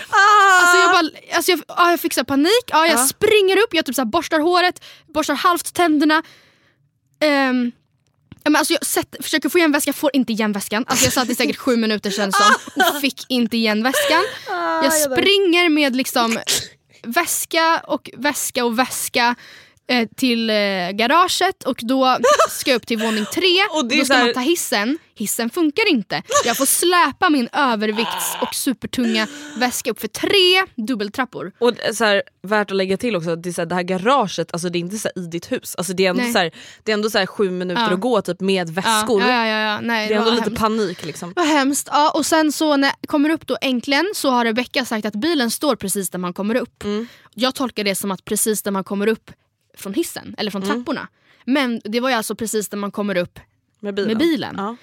[0.09, 0.59] Ah!
[0.61, 3.07] alltså jag, bara, alltså jag, ja, jag fick så panik, ja, jag Ja.
[3.07, 6.23] springer upp, jag typ så borstar håret, borstar halvt tänderna.
[8.43, 10.85] Ja, men alltså jag sätter, försöker få igen väskan, får inte igen väskan.
[10.87, 12.45] Alltså jag satt i säkert sju minuter sen som
[12.95, 14.23] och fick inte igen väskan.
[14.49, 16.39] Ah, Jag springer med liksom
[17.03, 19.35] väska och väska och väska
[19.87, 20.55] eh, till eh,
[20.91, 22.17] garaget och då
[22.49, 23.57] ska jag upp till våning tre.
[23.71, 24.97] Och då ska här- man ta hissen.
[25.15, 26.23] Hissen funkar inte.
[26.45, 31.51] Jag får släpa min övervikts och supertunga väska upp för tre dubbeltrappor.
[31.59, 34.53] Och så här, värt att lägga till också, det, är så här, det här garaget,
[34.53, 35.75] alltså det är inte så i ditt hus.
[35.77, 36.33] Alltså det är ändå, Nej.
[36.33, 36.51] så här,
[36.83, 37.93] det är ändå så sju minuter Ja.
[37.93, 39.21] att gå typ med väskor.
[39.21, 39.79] Ja, ja, ja, ja.
[39.81, 40.59] Nej, Det är ändå lite hemskt.
[40.61, 41.33] panik liksom.
[41.35, 41.87] Vad hemskt.
[41.91, 45.15] Ja, och sen så när jag kommer upp då äntligen så har Rebecca sagt att
[45.15, 46.83] bilen står precis där man kommer upp.
[46.83, 47.07] Mm.
[47.33, 49.31] Jag tolkar det som att precis där man kommer upp
[49.77, 50.61] från hissen eller Mm.
[50.67, 51.07] från trapporna.
[51.45, 53.39] Men det var ju alltså precis där man kommer upp
[53.79, 54.07] Med bilen.
[54.07, 54.55] med bilen.
[54.57, 54.75] Ja.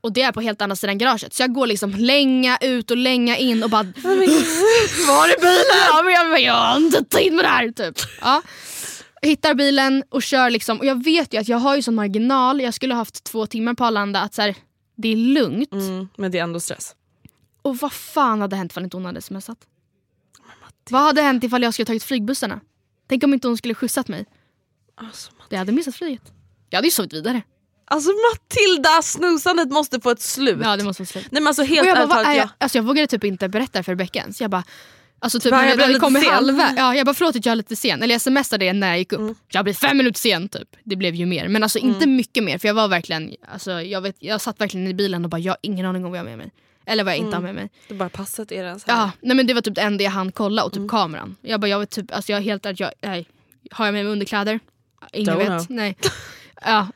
[0.00, 1.34] Och det är på helt andra sidan garaget.
[1.34, 5.88] Så jag går liksom länga ut och länga in och bara Var är bilen?
[5.90, 7.70] Ja, men jag, bara, jag har inte tid med det här.
[7.72, 7.98] Typ.
[8.20, 8.42] Ja.
[9.22, 10.78] Hittar bilen och kör liksom.
[10.78, 12.60] Och jag vet ju att jag har ju sån marginal.
[12.60, 14.20] Jag skulle ha haft två timmar på Arlanda.
[14.20, 14.54] Att så här,
[14.96, 15.72] det är lugnt.
[15.72, 16.94] Mm, men det är ändå stress.
[17.62, 19.58] Och vad fan hade hänt ifall inte hon hade smsat?
[20.90, 22.60] Vad hade hänt ifall jag skulle tagit flygbussarna?
[23.08, 24.26] Tänk om inte hon skulle skjutsat mig.
[24.94, 26.22] Alltså, Det hade missat flyget.
[26.70, 27.42] Jag hade ju sovit vidare.
[27.84, 30.58] alltså Matilda, snusandet måste få ett slut.
[30.62, 31.26] Ja det måste vara slut.
[31.30, 32.36] Nej men alltså helt Och jag, bara, talat, jag?
[32.36, 34.40] jag, Alltså, jag vågade typ inte berätta för Rebecca ens.
[34.40, 34.64] Jag bara,
[35.18, 36.32] alltså typ Bara, jag kommit sen.
[36.34, 36.74] halva.
[36.76, 38.02] Ja, jag bara förlåt att jag är lite sen.
[38.02, 39.20] Eller jag smsade det när jag gick upp.
[39.20, 39.34] Mm.
[39.52, 40.76] Jag blev fem minuter sen typ.
[40.84, 41.48] Det blev ju mer.
[41.48, 44.86] Men alltså inte mycket mer för jag var verkligen, alltså, jag, vet, jag satt verkligen
[44.86, 46.50] i bilen och bara jag har ingen aning om vad jag har med mig.
[46.86, 47.70] Eller vad jag inte har med mig.
[47.88, 48.80] det bara passet är här.
[48.86, 50.66] Ja, nej men det var typ det enda jag hann kolla Mm.
[50.66, 51.36] och typ kameran.
[51.42, 53.28] Jag bara, jag vet typ, alltså jag är helt ärligt, jag, nej.
[53.70, 54.60] Har jag med mig underkläder?
[55.12, 55.46] Ingen Don't vet.
[55.48, 55.66] know.
[55.68, 55.96] Nej.
[56.64, 56.86] Ja,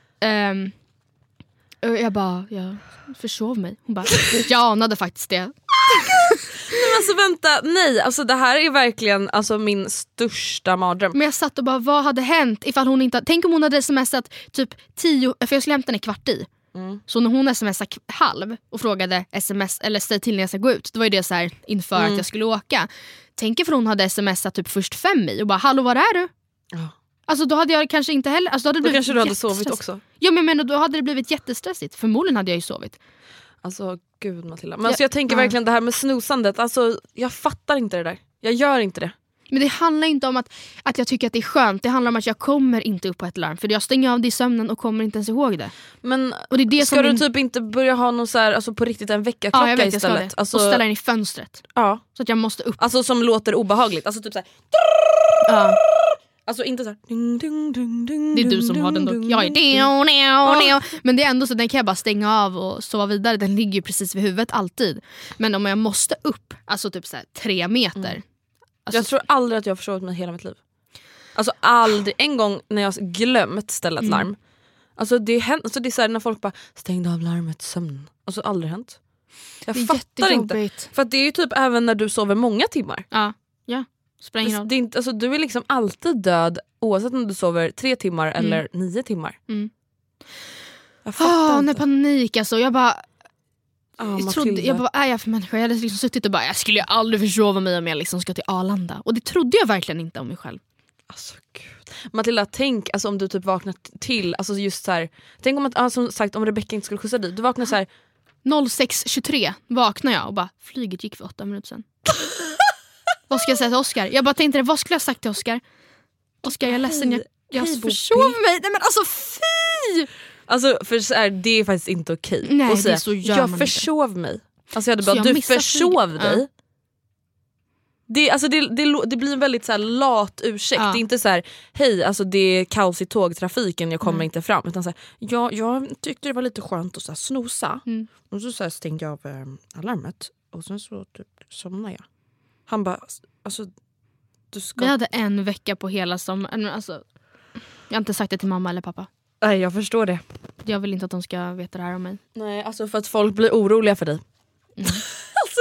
[1.83, 2.77] och jag bara, jag
[3.19, 3.77] försov mig.
[3.87, 4.05] Hon bara,
[4.49, 5.39] jag anade faktiskt det.
[6.71, 11.13] Men alltså vänta, nej alltså det här är verkligen alltså, min största mardröm.
[11.15, 13.83] Men jag satt och bara, vad hade hänt ifall hon inte, tänk om hon hade
[13.83, 16.47] smsat typ tio, för jag skulle hämta henne kvart i.
[16.75, 17.01] Mm.
[17.07, 20.71] Så när hon smsade halv och frågade sms, eller säg till när jag ska gå
[20.73, 22.11] ut, då var ju det så här inför Mm.
[22.13, 22.89] att jag skulle åka.
[23.35, 26.29] Tänk ifall hon hade smsat typ först fem i och bara, hallå var är du?
[26.73, 26.89] Ja.
[27.29, 28.51] Alltså då hade jag kanske inte heller...
[28.51, 30.01] Alltså, då hade det Då kanske du hade sovit också.
[30.19, 31.95] Ja men, men då hade det blivit jättestressigt.
[31.95, 32.99] Förmodligen hade jag ju sovit.
[33.61, 34.77] Alltså gud Matilda.
[34.77, 35.43] Men alltså, Ja, jag tänker ja.
[35.43, 38.19] verkligen det här med snusandet, alltså, jag fattar inte det där.
[38.41, 39.11] Jag gör inte det.
[39.51, 41.83] Men det handlar inte om att, att jag tycker att det är skönt.
[41.83, 43.57] Det handlar om att jag kommer inte upp på ett larm.
[43.57, 45.71] För jag stänger av det i sömnen och kommer inte ens ihåg det.
[46.01, 48.53] Men Och det är det ska du min- typ inte börja ha någon så här,
[48.53, 50.35] alltså, på riktigt en väckarklocka Ja jag vet jag istället?
[50.37, 51.63] Alltså, Och ställa den i fönstret.
[51.75, 51.99] ja.
[52.17, 52.75] Så att jag måste upp.
[52.79, 54.07] alltså som låter obehagligt.
[54.07, 54.49] Alltså typ så här,
[55.49, 55.75] Ja.
[56.47, 59.15] Alltså inte så här, ding, ding, ding, ding, Det är du som har den dock.
[59.31, 61.01] Jag är ding, ding.
[61.03, 63.37] Men det är ändå så den kan jag bara stänga av och sova vidare.
[63.37, 65.01] Den ligger ju precis vid huvudet alltid.
[65.37, 68.23] Men om jag måste upp, alltså typ så här, tre meter.
[68.85, 70.55] Alltså, Jag tror aldrig att jag har försovit mig hela mitt liv.
[71.35, 72.15] Alltså aldrig.
[72.19, 74.05] En gång när jag glömt ställa Mm.
[74.13, 74.37] ett larm.
[74.95, 77.65] Alltså det, händer, alltså det är så här när folk bara stängde av larmet i
[77.65, 78.09] sömnen.
[78.25, 79.01] Alltså aldrig hänt.
[79.67, 80.71] Jag fattar inte.
[80.93, 83.05] För det är ju typ även när du sover många timmar.
[83.11, 83.33] Ja.
[84.21, 87.97] Spelar Det, är inte, alltså, du är liksom alltid död oavsett om du sover tre
[87.97, 89.39] timmar eller nio timmar.
[89.49, 89.71] Mm.
[91.03, 91.81] Jag fattar nej inte.
[91.81, 92.59] panik alltså.
[92.59, 92.95] Jag bara,
[93.99, 95.57] Ah, jag, trodde, jag bara, vad är jag för människa?
[95.57, 98.21] Jag hade liksom suttit och bara, jag skulle ju aldrig försova mig om jag liksom
[98.21, 99.03] ska till Arlanda.
[99.05, 100.59] Och det trodde jag verkligen inte om mig själv.
[101.07, 102.13] Alltså, gud.
[102.13, 105.09] Matilda tänk alltså, om du typ vaknar till, alltså just så här,
[105.41, 107.77] tänk om att, ah, som sagt om Rebecca inte skulle skjutsa dig, du vaknar så
[107.77, 107.87] här,
[108.45, 111.83] 06.23 vaknar jag och bara, flyget gick för åtta minuter sedan.
[113.29, 114.07] vad ska jag säga till Oscar?
[114.07, 115.61] Jag bara tänkte, vad skulle jag sagt till Oscar?
[116.41, 118.61] Oscar jag är ledsen, jag, jag hej, försov mig.
[118.63, 120.07] Nej men alltså fy!
[120.45, 123.15] Alltså för så här, det är faktiskt inte okej Nej, att det säga är så
[123.15, 124.41] gör jag man inte." försov mig.
[124.73, 126.39] Alltså jag hade bara jag du försov flyget." dig.
[126.41, 126.47] Ja.
[128.09, 130.81] Det, alltså det, det, det blir en väldigt så här lat ursäkt.
[130.83, 130.93] Ja.
[130.93, 134.25] Det är inte så här, hej alltså det är kaos i tågtrafiken jag kommer Mm.
[134.25, 134.63] inte fram.
[134.69, 137.81] Utan så här, ja, jag tyckte det var lite skönt att så här, snosa.
[137.87, 138.07] Mm.
[138.31, 142.05] Och så, så här, stängde jag av eh, alarmet och sen så typ, somnade jag.
[142.67, 143.01] Han bara,
[143.43, 143.67] alltså
[144.51, 144.85] du ska...
[144.85, 146.67] Vi hade en vecka på hela sommaren.
[146.67, 147.05] Alltså,
[147.89, 149.07] jag har inte sagt det till mamma eller pappa.
[149.43, 150.19] Nej jag förstår det.
[150.65, 152.19] Jag vill inte att de ska veta det här om mig.
[152.35, 154.19] Nej alltså för att folk blir oroliga för dig.
[154.77, 155.16] alltså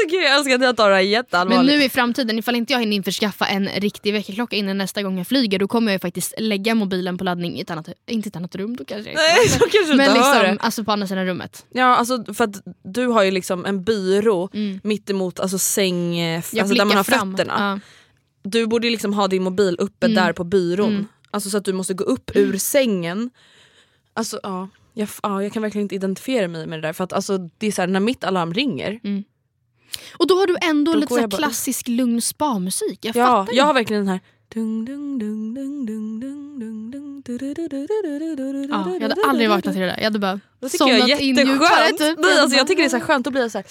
[0.09, 1.65] gud jag älskar att jag tar det här Men jätteallvarligt.
[1.79, 5.27] nu i framtiden, ifall inte jag hinner införskaffa en riktig väckarklocka innan nästa gång jag
[5.27, 8.35] flyger, då kommer jag faktiskt lägga mobilen på laddning i ett annat, inte i ett
[8.35, 9.13] annat rum då kanske.
[9.13, 9.53] Nej inte.
[9.59, 10.57] så kanske Men liksom, det.
[10.59, 11.65] alltså på andra sidan rummet.
[11.73, 14.79] Ja alltså för att du har ju liksom en byrå Mm.
[14.83, 17.31] mittemot alltså säng, eh, Jag alltså där man har fram.
[17.37, 17.53] fötterna.
[17.57, 17.79] Ja.
[18.49, 20.15] Du borde ju liksom ha din mobil uppe Mm.
[20.15, 20.89] där på byrån.
[20.89, 21.07] Mm.
[21.31, 23.29] Alltså så att du måste gå upp ur sängen.
[24.13, 26.93] Alltså ja, jag, ja, jag kan verkligen inte identifiera mig med det där.
[26.93, 28.99] För att alltså, det är så här, när mitt alarm ringer,
[30.17, 31.37] och då har du ändå då lite så bara...
[31.37, 32.99] klassisk lugn spa-musik.
[33.01, 34.19] Jag ja, fattar jag har verkligen den här
[38.69, 39.97] Ja, jag hade aldrig vaknat till det där.
[39.97, 41.89] Jag hade bara tycker somnat jag in djupare.
[41.97, 42.19] Typ.
[42.39, 43.07] Alltså, jag tycker det är så mm.
[43.07, 43.65] skönt att bli så här...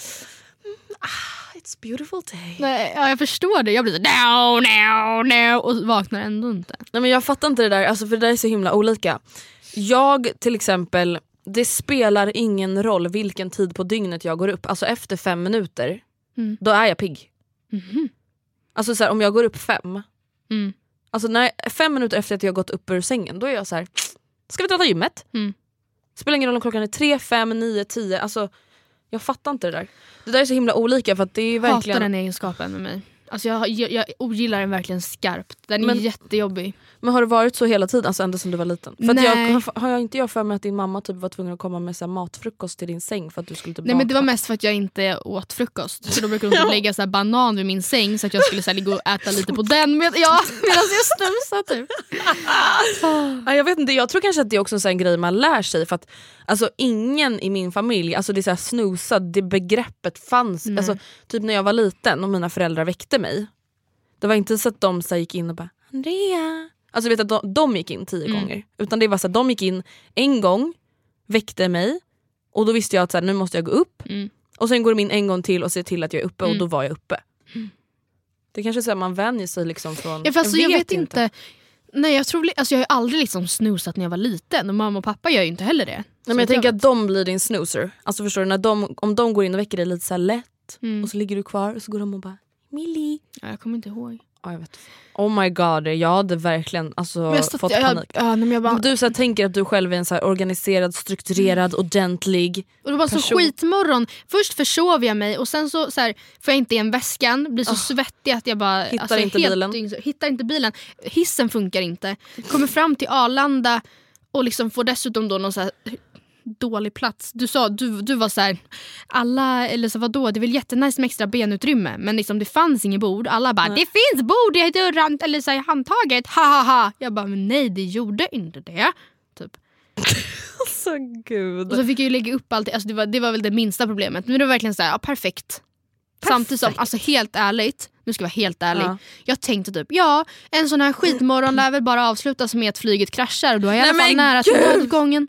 [0.99, 2.57] Ah, it's beautiful day.
[2.59, 3.73] Nej, ja, jag förstår det.
[3.73, 6.77] Jag blir så no, no, no och vaknar ändå inte.
[6.93, 9.19] Nej, men Jag fattar inte det där, alltså, för det där är så himla olika.
[9.75, 14.67] Jag till exempel det spelar ingen roll vilken tid på dygnet jag går upp.
[14.67, 16.01] Alltså efter fem minuter,
[16.37, 16.57] Mm.
[16.61, 17.31] då är jag pigg.
[17.73, 18.09] Mhm.
[18.73, 20.03] Alltså så här, om jag går upp fem,
[20.51, 20.73] Mm.
[21.11, 23.77] alltså när, fem minuter efter att jag gått upp ur sängen, då är jag så
[23.77, 23.87] här.
[24.49, 25.27] ska vi dra till gymmet?
[25.35, 25.55] Mm.
[26.15, 28.21] Spelar ingen roll om klockan är tre, fem, nio, tio.
[28.21, 28.49] Alltså,
[29.11, 29.87] jag fattar inte det där.
[30.25, 31.95] Det där är så himla olika för att det är verkligen...
[31.97, 33.03] Hatar den egenskapen med mig.
[33.29, 35.59] Alltså jag, jag, jag ogillar den verkligen skarpt.
[35.67, 36.75] Den är Men- jättejobbig.
[37.01, 38.97] Men har det varit så hela tiden, alltså ända sedan du var liten?
[38.97, 39.25] För Nej.
[39.25, 41.79] jag, har- jag inte jag för mig att din mamma typ var tvungen att komma
[41.79, 44.23] med så matfrukost till din säng för att du skulle typ Nej men det var
[44.23, 46.13] mest för att jag inte åt frukost.
[46.13, 48.63] Så då brukade hon typ lägga så banan vid min säng så att jag skulle
[48.63, 51.89] så här, ligga och äta lite på den med, ja, medan jag snusade typ.
[53.47, 55.37] Ja, jag vet inte, jag tror kanske att det är också en sån grej man
[55.37, 56.07] lär sig för att
[56.47, 60.67] alltså, ingen i min familj, alltså det är så här snosa, det begreppet fanns.
[60.79, 60.97] Alltså,
[61.29, 63.47] typ när jag var liten och mina föräldrar väckte mig.
[64.19, 66.71] Det var inte så att de så gick in och bara Andrea.
[66.91, 68.41] Alltså vet att de, de gick in tio Mm.
[68.41, 68.63] gånger.
[68.79, 69.83] Utan det var så att de gick in
[70.15, 70.75] en gång,
[71.27, 72.01] väckte mig
[72.53, 74.03] och då visste jag att så här, nu måste jag gå upp.
[74.07, 74.31] Mm.
[74.59, 76.45] Och sen går de in en gång till och ser till att jag är uppe
[76.45, 76.59] och Mm.
[76.59, 77.17] då var jag uppe.
[78.53, 80.23] Det kanske är så att man vänjer sig liksom från...
[80.25, 81.31] Ja, fast jag, vet inte.
[81.93, 84.99] Nej, jag, tror, alltså, jag har aldrig liksom snusat när jag var liten och mamma
[84.99, 85.93] och pappa gör ju inte heller det.
[85.97, 86.75] Nej, men jag tänker vet.
[86.77, 87.91] att de blir din snoozer.
[88.03, 90.45] Alltså förstår du, när de, om de går in och väcker dig lite så lätt
[90.83, 91.05] Mm.
[91.05, 92.39] och så ligger du kvar och så går de och bara
[92.75, 93.19] Millie.
[93.43, 94.19] Ja, jag kommer inte ihåg.
[94.43, 94.79] Ja, jag vet.
[95.15, 98.11] Oh my god, jag hade verkligen alltså, satt, fått jag, panik.
[98.15, 100.25] jag, ja, nej, bara, Du så här, tänker att du själv är en så här,
[100.25, 102.67] organiserad, strukturerad, ordentlig.
[102.85, 104.07] och det var så person- skitmorgon.
[104.29, 107.65] Först försov jag mig och sen så, så här, får jag inte igen väskan, blir
[107.65, 108.79] så svettig att jag bara...
[108.79, 108.83] Ah.
[108.83, 109.91] alltså, Hittar inte helt bilen.
[110.03, 110.73] Hittar inte bilen.
[111.03, 112.17] Hissen funkar inte.
[112.49, 113.81] Kommer fram till Arlanda
[114.33, 115.71] och liksom får dessutom då någon så här
[116.45, 117.31] dålig plats.
[117.33, 118.57] Du sa, du, du var så här,
[119.07, 122.85] alla, eller så vadå, det är väl jättenice med extra benutrymme men liksom det fanns
[122.85, 123.27] inget bord.
[123.27, 126.93] Alla bara, det finns bord i dörren eller så här, handtaget, ha ha ha.
[126.99, 128.93] Jag bara, men nej det gjorde inte det.
[129.39, 129.57] Typ.
[130.61, 130.91] Alltså
[131.25, 131.71] gud.
[131.71, 133.51] Och så fick jag ju lägga upp allt, alltså det, var, det var väl det
[133.51, 134.27] minsta problemet.
[134.27, 135.63] Men det var verkligen så här, ja, perfekt.
[136.27, 138.85] Samtidigt som, alltså helt ärligt, nu ska jag vara helt ärlig.
[138.85, 138.99] Ja.
[139.25, 143.11] Jag tänkte typ, ja en sån här skitmorgon lär väl bara avslutas med att flyget
[143.11, 145.29] kraschar och då är jag i alla Nej, fall nära till nödutgången.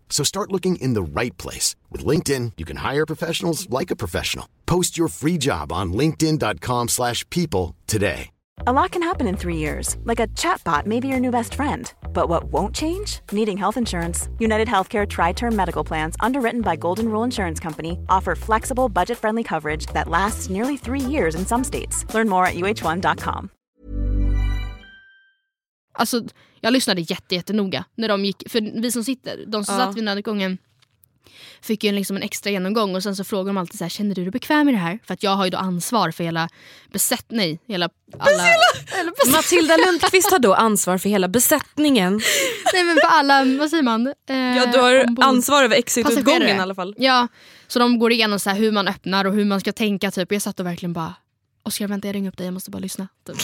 [0.11, 1.75] So start looking in the right place.
[1.89, 4.47] With LinkedIn, you can hire professionals like a professional.
[4.67, 8.29] Post your free job on linkedin.com/people slash people today.
[8.67, 11.55] A lot can happen in three years, like a chatbot may be your new best
[11.55, 11.91] friend.
[12.13, 13.19] But what won't change?
[13.31, 14.29] Needing health insurance.
[14.37, 19.17] United Healthcare Tri Term Medical Plans, underwritten by Golden Rule Insurance Company, offer flexible, budget
[19.17, 22.05] friendly coverage that lasts nearly three years in some states.
[22.13, 23.49] Learn more at uh1.com.
[25.95, 26.25] Alltså,
[26.61, 29.85] jag lyssnade jätte, jättenoga när de gick, för vi som sitter, de som Ja.
[29.85, 30.57] satt vid nödutgången
[31.61, 33.89] fick ju en, liksom en extra genomgång och sen så frågar de alltid så här,
[33.89, 34.99] känner du dig bekväm med det här?
[35.05, 36.49] För att jag har ju då ansvar för hela
[36.91, 38.43] besättning, hela alla,
[39.11, 42.13] besätt, Matilda Lundqvist har då ansvar för hela besättningen.
[42.73, 44.07] nej men för alla, vad säger man?
[44.07, 45.25] Eh, Ja, du har ombord.
[45.25, 46.95] ansvar över exitutgången i alla fall.
[46.97, 47.27] Ja,
[47.67, 50.31] så de går igenom så här hur man öppnar och hur man ska tänka typ.
[50.31, 51.13] Jag satt och verkligen bara,
[51.63, 53.07] Oskar vänta jag ringer upp dig, jag måste bara lyssna.
[53.27, 53.35] Typ.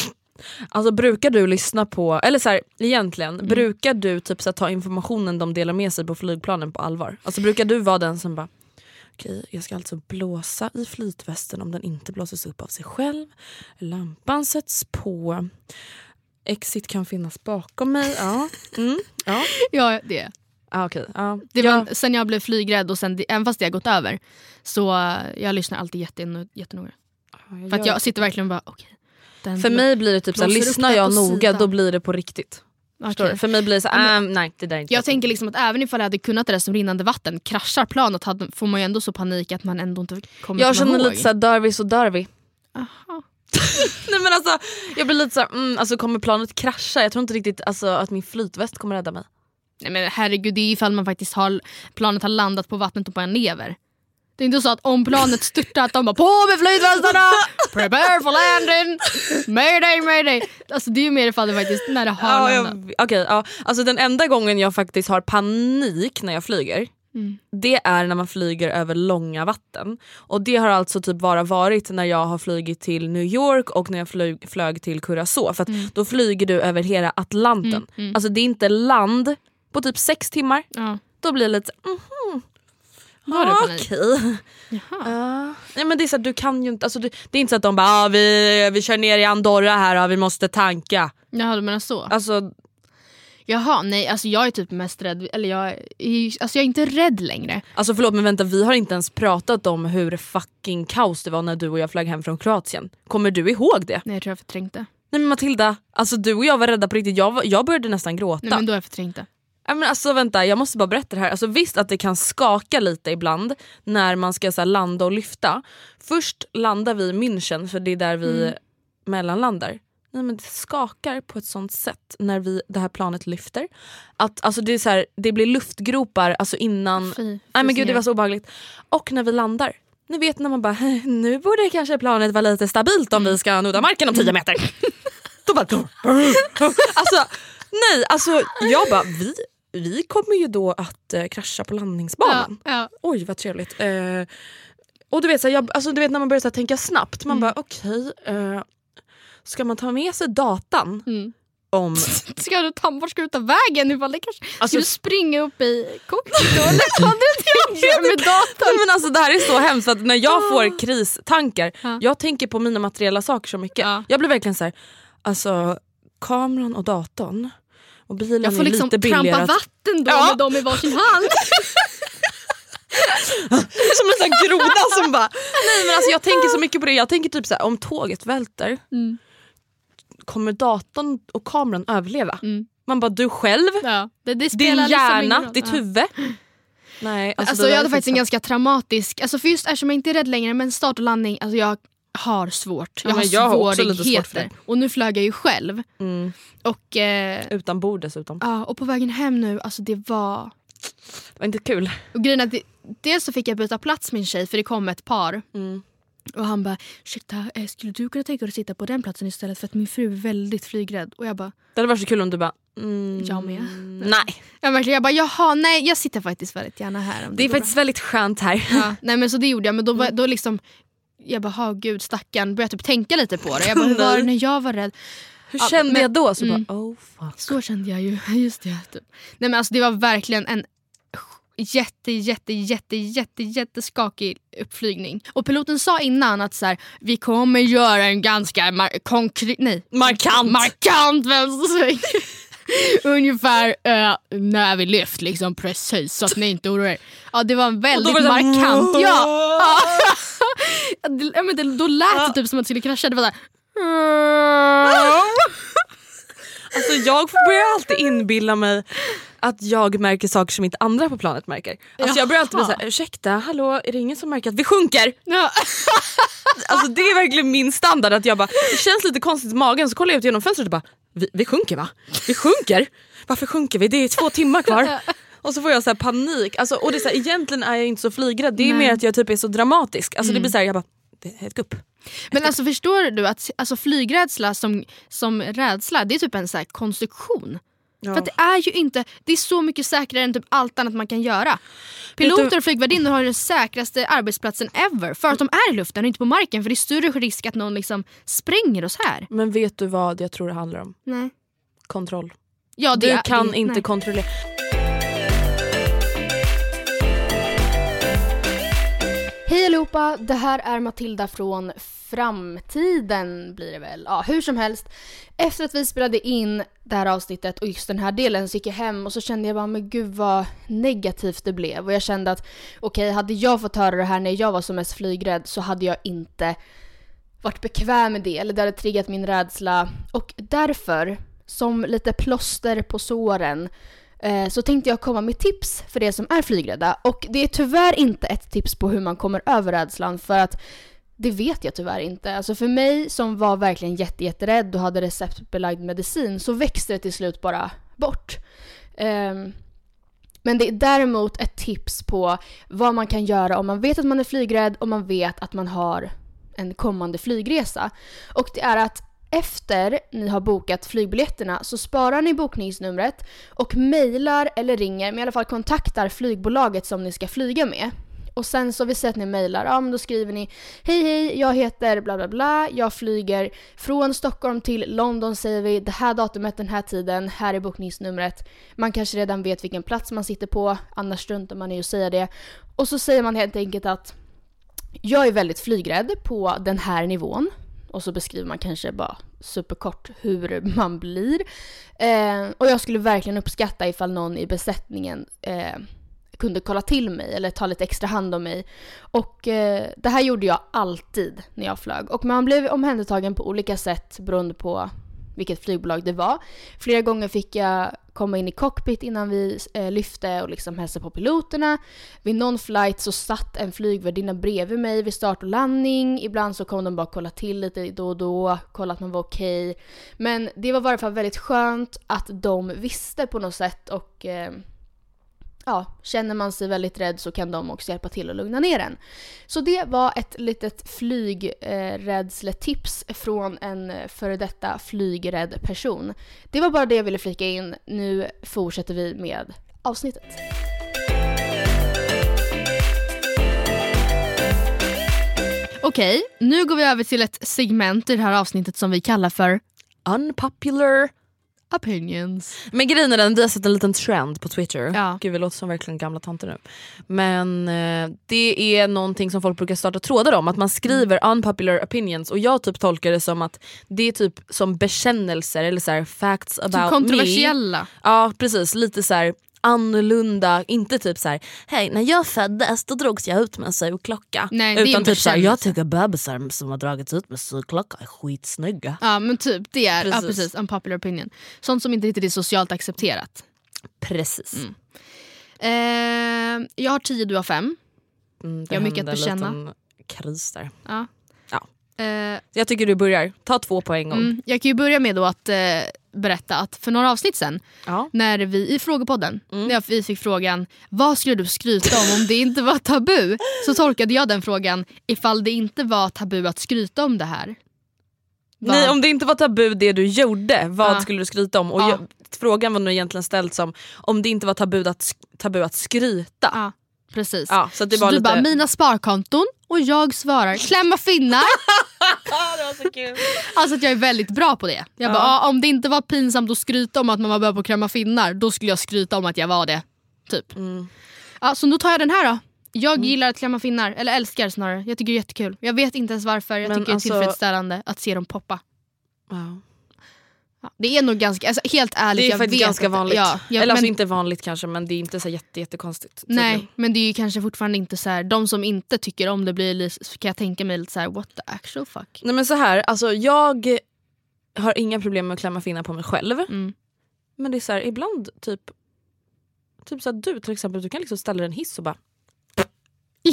[0.70, 3.48] Alltså brukar du lyssna på, eller så här, egentligen, Mm.
[3.48, 7.18] brukar du typ så här, ta informationen de delar med sig på flygplanen på allvar?
[7.24, 8.48] Alltså brukar du vara den som bara
[9.14, 13.26] Okej, jag ska alltså blåsa i flytvästen om den inte blåses upp av sig själv.
[13.78, 15.48] Lampan sätts på.
[16.46, 18.16] Exit kan finnas bakom mig.
[18.18, 18.50] Ja.
[18.78, 19.00] Mm.
[19.26, 19.44] ja.
[19.72, 20.32] Ja, det.
[20.70, 21.06] Ah, okej.
[21.16, 21.40] Ja.
[21.54, 21.78] det ja.
[21.80, 24.20] var, sen jag blev flygrädd och sen, även fast det har gått över
[24.64, 26.92] så jag lyssnar alltid jätte, jättenoga.
[27.70, 28.97] För att jag sitter verkligen och bara okej.
[29.52, 31.56] Den För mig blir det typ såhär, lyssnar jag noga sidan.
[31.60, 32.64] då blir det på riktigt.
[33.18, 33.38] Du?
[33.38, 35.48] För mig blir det så men- ähm, nej det där är inte Jag tänker liksom
[35.48, 38.68] att även ifall jag hade kunnat det där som rinnande vatten, kraschar planet hade, får
[38.68, 41.10] man ju ändå så panik att man ändå inte kommer Jag komma känner ihåg.
[41.12, 42.28] lite såhär Darvis och Darvi.
[42.76, 42.88] Aha.
[44.12, 44.58] Nej men alltså
[44.98, 47.02] jag blir lite såhär, mm, alltså kommer planet krascha?
[47.04, 49.24] Jag tror inte riktigt alltså, att min flytväst kommer rädda mig.
[49.82, 51.62] Nej men herregud, det är ifall man faktiskt har,
[51.96, 53.76] planet har landat på vattnet och bara never.
[54.38, 57.32] Det är inte så att om planet störtar att de bara på med flytvästarna!
[57.74, 58.98] Prepare for landing!
[59.56, 60.42] Mayday, mayday!
[60.70, 62.96] Alltså det är ju mer ifall det faktiskt när det har Ja, landat.
[62.98, 63.44] okej, ja.
[63.66, 67.38] alltså den enda gången jag faktiskt har panik när jag flyger Mm.
[67.62, 69.98] det är när man flyger över långa vatten.
[70.16, 73.90] Och det har alltså typ bara varit när jag har flugit till New York och
[73.92, 75.54] när jag flög, flög till Curacao.
[75.54, 77.88] För att då flyger du över hela Atlanten.
[77.98, 79.36] Mm, Alltså det är inte land
[79.74, 80.64] på typ sex timmar.
[80.70, 80.98] Ja.
[81.20, 81.98] Då blir det lite mhm.
[83.28, 83.92] Har du panik?
[83.92, 84.38] Okej.
[85.06, 85.54] Ja.
[85.76, 87.56] Nej, men det är så du kan ju inte, alltså, du, det är inte så
[87.56, 91.12] att de bara ah, vi, vi kör ner i Andorra här och vi måste tanka.
[91.30, 92.02] Jaha du menar så?
[92.02, 92.52] Alltså
[93.50, 96.86] Jaha nej alltså jag är typ mest rädd, eller jag är, alltså jag är inte
[96.86, 97.62] rädd längre.
[97.76, 101.42] Alltså förlåt men vänta vi har inte ens pratat om hur fucking kaos det var
[101.42, 102.90] när du och jag flög hem från Kroatien.
[103.08, 104.02] Kommer du ihåg det?
[104.06, 104.86] Nej jag tror jag förträngt det.
[105.10, 107.18] Nej men Matilda, alltså du och jag var rädda på riktigt.
[107.18, 108.40] Jag, var, jag började nästan gråta.
[108.44, 109.26] Nej men då har jag förträngt det.
[109.68, 111.30] Men alltså vänta jag måste bara berätta det här.
[111.30, 113.54] Alltså, visst att det kan skaka lite ibland
[113.84, 115.62] när man ska så här, landa och lyfta.
[116.04, 118.54] Först landar vi i München för det är där vi Mm.
[119.06, 119.80] mellanlandar.
[120.12, 123.68] Nej, men det skakar på ett sånt sätt när vi, det här planet lyfter.
[124.18, 127.88] Att, alltså, det, är så här, det blir luftgropar alltså, innan Fy, Nej men gud
[127.88, 128.48] det var så obehagligt.
[128.90, 129.74] Och när vi landar.
[130.10, 133.62] Ni vet när man bara, nu borde kanske planet vara lite stabilt om vi ska
[133.62, 134.56] nudda marken om 10 meter.
[135.46, 135.66] Då bara...
[136.94, 137.26] alltså
[137.72, 139.34] nej, alltså jag bara, vi,
[139.80, 142.58] vi kommer ju då att eh, krascha på landningsbanan.
[142.64, 142.90] Ja, ja.
[143.02, 143.76] Oj vad trevligt.
[143.80, 143.88] Eh,
[145.10, 146.78] och du vet, så här, jag, alltså, du vet när man börjar så här, tänka
[146.78, 148.62] snabbt, man bara okej, eh,
[149.44, 151.34] ska man ta med sig datan Mm.
[151.70, 151.96] om...
[152.38, 154.46] Ska du ta, vart ska du ta vägen ifall det kanske...
[154.60, 157.02] Alltså- ska du springa upp i cockpit då eller?
[157.02, 158.66] Vad vet jag med datorn?
[158.66, 161.98] Nej, men alltså, det här är så hemskt att när jag får kristankar, Ja.
[162.02, 163.80] jag tänker på mina materiella saker så mycket.
[163.86, 164.04] Ja.
[164.08, 164.74] Jag blir verkligen så här,
[165.22, 165.80] alltså
[166.22, 167.50] kameran och datorn
[168.08, 169.42] och bilen Jag får är liksom lite trampa billigare.
[169.44, 170.28] att- vatten då Ja.
[170.30, 171.26] med dem i varsin hand.
[173.98, 175.30] Som en sån groda som bara...
[175.68, 177.78] Nej men alltså jag tänker så mycket på det, jag tänker typ så här, om
[177.78, 179.18] tåget välter, Mm.
[180.26, 182.40] kommer datorn och kameran överleva?
[182.44, 182.66] Mm.
[182.88, 185.54] Man bara du själv, Ja, det, det din spelar liksom hjärna, roll.
[185.54, 185.72] ditt Ja.
[185.72, 186.04] huvud.
[187.00, 189.96] Nej, alltså, Alltså, jag hade är faktiskt en ganska traumatisk, alltså för just eftersom jag
[189.96, 191.78] inte är rädd längre men start och landning, alltså jag
[192.18, 193.02] har svårt.
[193.04, 194.34] Jag Ja, har jag har svårigheter.
[194.34, 194.50] det.
[194.66, 195.84] Och nu flög jag ju själv.
[196.00, 196.34] Mm.
[196.64, 198.40] Och, eh, Utan bord dessutom.
[198.42, 200.52] ja, och på vägen hem nu, alltså det var...
[201.34, 201.90] Det var inte kul.
[202.14, 202.62] Och grejen är att det,
[203.02, 205.42] dels så fick jag byta plats en tjej för det kom ett par.
[205.54, 205.82] Mm.
[206.36, 209.28] Och han bara ursäkta eh, skulle du kunna tänka dig att sitta på den platsen
[209.28, 211.14] istället för att min fru är väldigt flygrädd.
[211.18, 212.52] Och jag bara Det hade varit så kul om du bara...
[212.78, 213.62] Mm, Jag med.
[214.10, 214.42] Nej.
[214.62, 217.28] jag, verkligen, jag bara jaha nej jag sitter faktiskt väldigt gärna här.
[217.30, 218.56] Om Det är går faktiskt väldigt skönt här.
[218.70, 220.60] bra." ja, Nej men så det gjorde jag men då, var, då liksom
[221.28, 223.68] jag bara gud stackarn började typ tänka lite på det.
[223.68, 224.92] Jag bara hur var det när jag var rädd?
[225.52, 226.36] Hur Ja, kände men- jag då?
[226.36, 226.64] Så mm.
[226.64, 227.40] bara oh fuck.
[227.42, 228.18] Så kände jag ju.
[228.44, 228.78] Just det.
[228.92, 229.04] Typ.
[229.38, 230.64] Nej men alltså det var verkligen en
[231.58, 235.24] jätte, jätte, jätte, jätte, jätteskakig uppflygning.
[235.34, 239.84] Och piloten sa innan att så här, vi kommer göra en ganska mar- konkret, nej,
[239.92, 240.52] Markant.
[240.52, 242.00] markant vänstersväng.
[243.04, 246.98] Ungefär eh, när vi lyft liksom precis så att ni inte oroar er.
[247.34, 248.98] Ja det var väldigt så här, markant.
[249.02, 249.72] Ja.
[251.08, 253.10] Det- då lät det typ som att det skulle krascha.
[253.10, 253.36] Det var såhär...
[256.76, 258.84] Alltså jag börjar alltid inbilla mig
[259.40, 261.76] att jag märker saker som inte andra på planet märker.
[262.00, 264.64] Alltså jag börjar alltid bli såhär, ursäkta, hallå, är det ingen som märker att vi
[264.64, 265.14] sjunker?
[265.24, 265.52] Ja.
[266.70, 269.90] Alltså det är verkligen min standard att jag bara, det känns lite konstigt i magen
[269.90, 270.82] så kollar jag ut genom fönstret och bara,
[271.14, 271.88] vi, vi sjunker va?
[272.28, 272.88] Vi sjunker?
[273.28, 273.88] Varför sjunker vi?
[273.88, 275.00] Det är två timmar kvar.
[275.42, 276.56] Och så får jag så panik.
[276.60, 278.78] Alltså, och det är så här, egentligen är jag inte så flygrädd, det är Nej.
[278.88, 280.16] mer att jag typ är så dramatisk.
[280.16, 280.84] Alltså det blir så här, jag bara,
[281.26, 281.76] ett gupp.
[282.32, 286.64] Men alltså förstår du att alltså, flygrädsla som, som rädsla det är typ en så
[286.68, 287.60] konstruktion.
[288.04, 290.94] För att det är ju inte, det är så mycket säkrare än typ allt annat
[290.94, 291.60] man kan göra.
[292.16, 296.08] Piloter och flygvärdinnor har den säkraste arbetsplatsen ever för att de är i luften och
[296.08, 299.28] inte på marken för det är större risk att någon liksom spränger oss här.
[299.30, 300.94] Men vet du vad jag tror det handlar om?
[301.04, 301.30] Nej.
[301.88, 302.34] Kontroll.
[302.76, 303.82] Ja, det Du kan det, inte nej.
[303.84, 304.26] kontrollera.
[309.50, 311.72] Hej allihopa, det här är Matilda från
[312.10, 314.04] framtiden blir det väl.
[314.06, 314.90] Ja, hur som helst.
[315.38, 318.68] Efter att vi spelade in det här avsnittet och just den här delen så gick
[318.68, 321.86] jag hem och så kände jag bara men gud vad negativt det blev.
[321.86, 322.40] Och jag kände att
[322.80, 325.62] okej, okay, hade jag fått höra det här när jag var som mest flygrädd så
[325.62, 326.56] hade jag inte
[327.42, 329.90] varit bekväm med det eller det hade triggat min rädsla.
[330.12, 333.70] Och därför, som lite plåster på såren,
[334.20, 336.98] Eh, så tänkte jag komma med tips för er som är flygrädda.
[337.04, 340.62] Och det är tyvärr inte ett tips på hur man kommer över rädslan för att
[341.16, 342.36] det vet jag tyvärr inte.
[342.36, 347.14] Alltså för mig som var verkligen jättejätterädd och hade receptbelagd medicin så växte det till
[347.14, 348.38] slut bara bort.
[348.98, 349.54] Um,
[350.44, 352.38] men det är däremot ett tips på
[352.70, 355.54] vad man kan göra om man vet att man är flygrädd och man vet att
[355.54, 356.10] man har
[356.58, 357.90] en kommande flygresa.
[358.34, 364.50] Och det är att efter ni har bokat flygbiljetterna så sparar ni bokningsnumret och mejlar
[364.56, 367.92] eller ringer, men i alla fall kontaktar flygbolaget som ni ska flyga med.
[368.34, 370.50] Och sen så vi säger att ni mejlar, ja men då skriver ni
[370.84, 375.80] Hej hej, jag heter bla bla bla, jag flyger från Stockholm till London säger vi,
[375.80, 378.50] det här datumet, den här tiden, här är bokningsnumret.
[378.76, 382.10] Man kanske redan vet vilken plats man sitter på, annars struntar man i att säga
[382.10, 382.28] det.
[382.76, 384.14] Och så säger man helt enkelt att
[385.02, 387.50] jag är väldigt flygrädd på den här nivån.
[387.98, 391.42] Och så beskriver man kanske bara superkort hur man blir.
[392.00, 395.76] Eh, och jag skulle verkligen uppskatta ifall någon i besättningen eh,
[396.38, 398.66] kunde kolla till mig eller ta lite extra hand om mig.
[399.00, 402.12] Och eh, det här gjorde jag alltid när jag flög.
[402.12, 404.90] Och man blev omhändertagen på olika sätt beroende på
[405.38, 406.38] vilket flygbolag det var.
[406.80, 411.00] Flera gånger fick jag komma in i cockpit innan vi eh, lyfte och liksom hälsa
[411.00, 411.78] på piloterna.
[412.22, 416.22] Vid någon flight så satt en flygvärdinna bredvid mig vid start och landning.
[416.22, 419.20] Ibland så kom de bara kolla till lite då och då, kolla att man var
[419.20, 419.70] okej.
[419.70, 419.84] Okay.
[420.18, 424.26] Men det var i varje fall väldigt skönt att de visste på något sätt och
[424.26, 424.52] eh,
[425.68, 428.80] ja, känner man sig väldigt rädd så kan de också hjälpa till att lugna ner
[428.80, 428.98] en.
[429.48, 436.14] Så det var ett litet flygrädsletips från en före detta flygrädd person.
[436.52, 437.76] Det var bara det jag ville flika in.
[437.86, 440.24] Nu fortsätter vi med avsnittet.
[445.84, 449.30] Okej, nu går vi över till ett segment i det här avsnittet som vi kallar
[449.30, 449.60] för
[450.10, 451.10] Unpopular
[451.76, 452.56] opinions.
[452.72, 454.92] Men grejen är den, vi har sett en liten trend på Twitter.
[454.96, 455.18] Ja.
[455.22, 456.58] Gud vi låter som verkligen gamla tanter nu.
[457.08, 461.84] Men eh, det är någonting som folk brukar starta trådar om, att man skriver unpopular
[461.84, 465.92] opinions och jag typ tolkar det som att det är typ som bekännelser eller så
[465.92, 467.80] här, facts typ about typ kontroversiella.
[467.82, 467.88] me.
[468.04, 472.96] Ja precis, lite så här, annorlunda, inte typ så här, hej när jag föddes då
[472.96, 474.50] drogs jag ut med en sugklocka.
[474.52, 478.98] Nej, Utan typ såhär, jag tycker bebisar som har dragits ut med sugklocka är skitsnygga.
[479.02, 480.22] Ja men typ det är precis.
[480.22, 481.30] Ja, precis, unpopular opinion.
[481.60, 483.44] Sånt som inte riktigt är socialt accepterat.
[484.00, 484.54] Precis.
[484.54, 484.76] Mm.
[485.60, 487.78] Eh, jag har tio, du har fem.
[488.44, 489.48] Mm, jag har mycket att bekänna.
[489.48, 489.74] En
[490.08, 490.70] kris där.
[490.88, 491.08] Ja.
[491.52, 491.68] ja.
[491.98, 494.20] Eh, jag tycker du börjar, ta två på en gång.
[494.20, 495.56] Mm, jag kan ju börja med då att eh,
[496.14, 498.10] berätta att för några avsnitt sen, ja.
[498.14, 499.68] när vi i frågepodden, mm.
[499.68, 503.38] när vi fick frågan vad skulle du skryta om om det inte var tabu?
[503.66, 507.56] Så tolkade jag den frågan ifall det inte var tabu att skryta om det här.
[508.60, 508.76] Vad?
[508.76, 511.02] Nej om det inte var tabu det du gjorde, vad ja.
[511.02, 511.72] skulle du skryta om?
[511.72, 511.90] Och ja.
[511.90, 512.00] jag,
[512.40, 516.74] frågan var nog egentligen ställd som om det inte var tabu att, tabu att skryta.
[517.14, 517.50] Precis.
[517.50, 518.24] Ja, så det så var du lite...
[518.24, 521.44] bara, mina sparkonton och jag svarar klämma finnar.
[522.58, 523.16] det var så kul.
[523.56, 524.86] Alltså att jag är väldigt bra på det.
[524.96, 525.50] Jag bara, ja.
[525.50, 527.90] om det inte var pinsamt att skryta om att man var bra på att klämma
[527.90, 529.82] finnar då skulle jag skryta om att jag var det.
[530.30, 530.56] Typ.
[530.56, 530.88] Mm.
[531.42, 532.40] Ja, så då tar jag den här då.
[532.72, 533.04] Jag mm.
[533.04, 534.84] gillar att klämma finnar, eller älskar snarare.
[534.88, 535.58] Jag tycker det är jättekul.
[535.60, 537.10] Jag vet inte ens varför, jag Men tycker alltså...
[537.10, 538.60] det är tillfredsställande att se dem poppa.
[539.30, 539.62] Wow.
[540.78, 542.24] Det är nog ganska, alltså, helt ärligt.
[542.24, 543.16] Det är jag vet ganska vanligt.
[543.16, 546.24] Ja, ja, Eller alltså inte vanligt kanske men det är inte så jätte, jättekonstigt.
[546.28, 549.46] Nej men det är ju kanske fortfarande inte så här, de som inte tycker om
[549.46, 552.22] det blir kan jag tänka mig lite så här, what the actual fuck.
[552.24, 553.80] Nej men så här, alltså jag
[554.56, 556.40] har inga problem med att klämma finnar på mig själv.
[556.40, 556.74] Mm.
[557.36, 558.72] Men det är så här, ibland typ,
[559.86, 561.84] typ så här, du till exempel, du kan liksom ställa dig i en hiss och
[561.84, 561.98] bara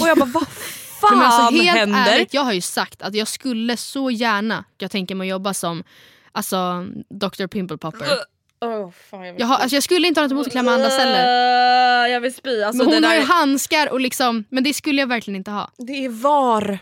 [0.01, 0.49] och jag bara vad
[1.01, 2.13] fan alltså, helt händer?
[2.13, 5.55] Ärligt, jag har ju sagt att jag skulle så gärna, jag tänker mig att jobba
[5.55, 5.85] som
[6.35, 8.07] Alltså Dr Pimple Popper.
[8.61, 10.91] Oh, fan, jag, jag, har, alltså, jag skulle inte ha något emot att klämma andra
[10.91, 12.07] celler.
[12.07, 12.63] Jag vill spy.
[12.63, 15.71] Alltså, men hon har ju handskar och liksom, men det skulle jag verkligen inte ha.
[15.79, 16.79] Det är var.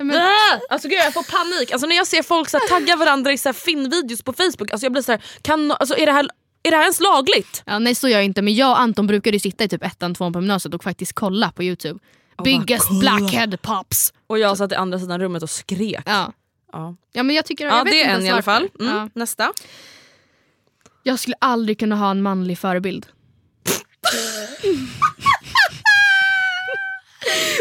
[0.00, 0.22] Men...
[0.70, 1.72] Alltså gud jag får panik.
[1.72, 4.72] Alltså, när jag ser folk så här, tagga varandra i så här, filmvideos på Facebook,
[4.72, 6.28] alltså, jag blir så här, kan, alltså, är, det här,
[6.62, 7.62] är det här ens lagligt?
[7.66, 10.14] Ja, nej så gör jag inte men jag och Anton brukade sitta i typ ettan,
[10.14, 12.00] tvåan på gymnasiet och faktiskt kolla på youtube.
[12.38, 14.12] Oh, Biggest blackhead pops.
[14.26, 16.02] Och jag satt i andra sidan rummet och skrek.
[16.06, 16.32] Ja.
[16.72, 16.96] Ja.
[17.12, 18.68] ja men jag tycker, ja, jag det är en i alla fall.
[18.80, 18.96] Mm.
[18.96, 19.10] Ja.
[19.14, 19.52] Nästa.
[21.02, 23.06] Jag skulle aldrig kunna ha en manlig förebild.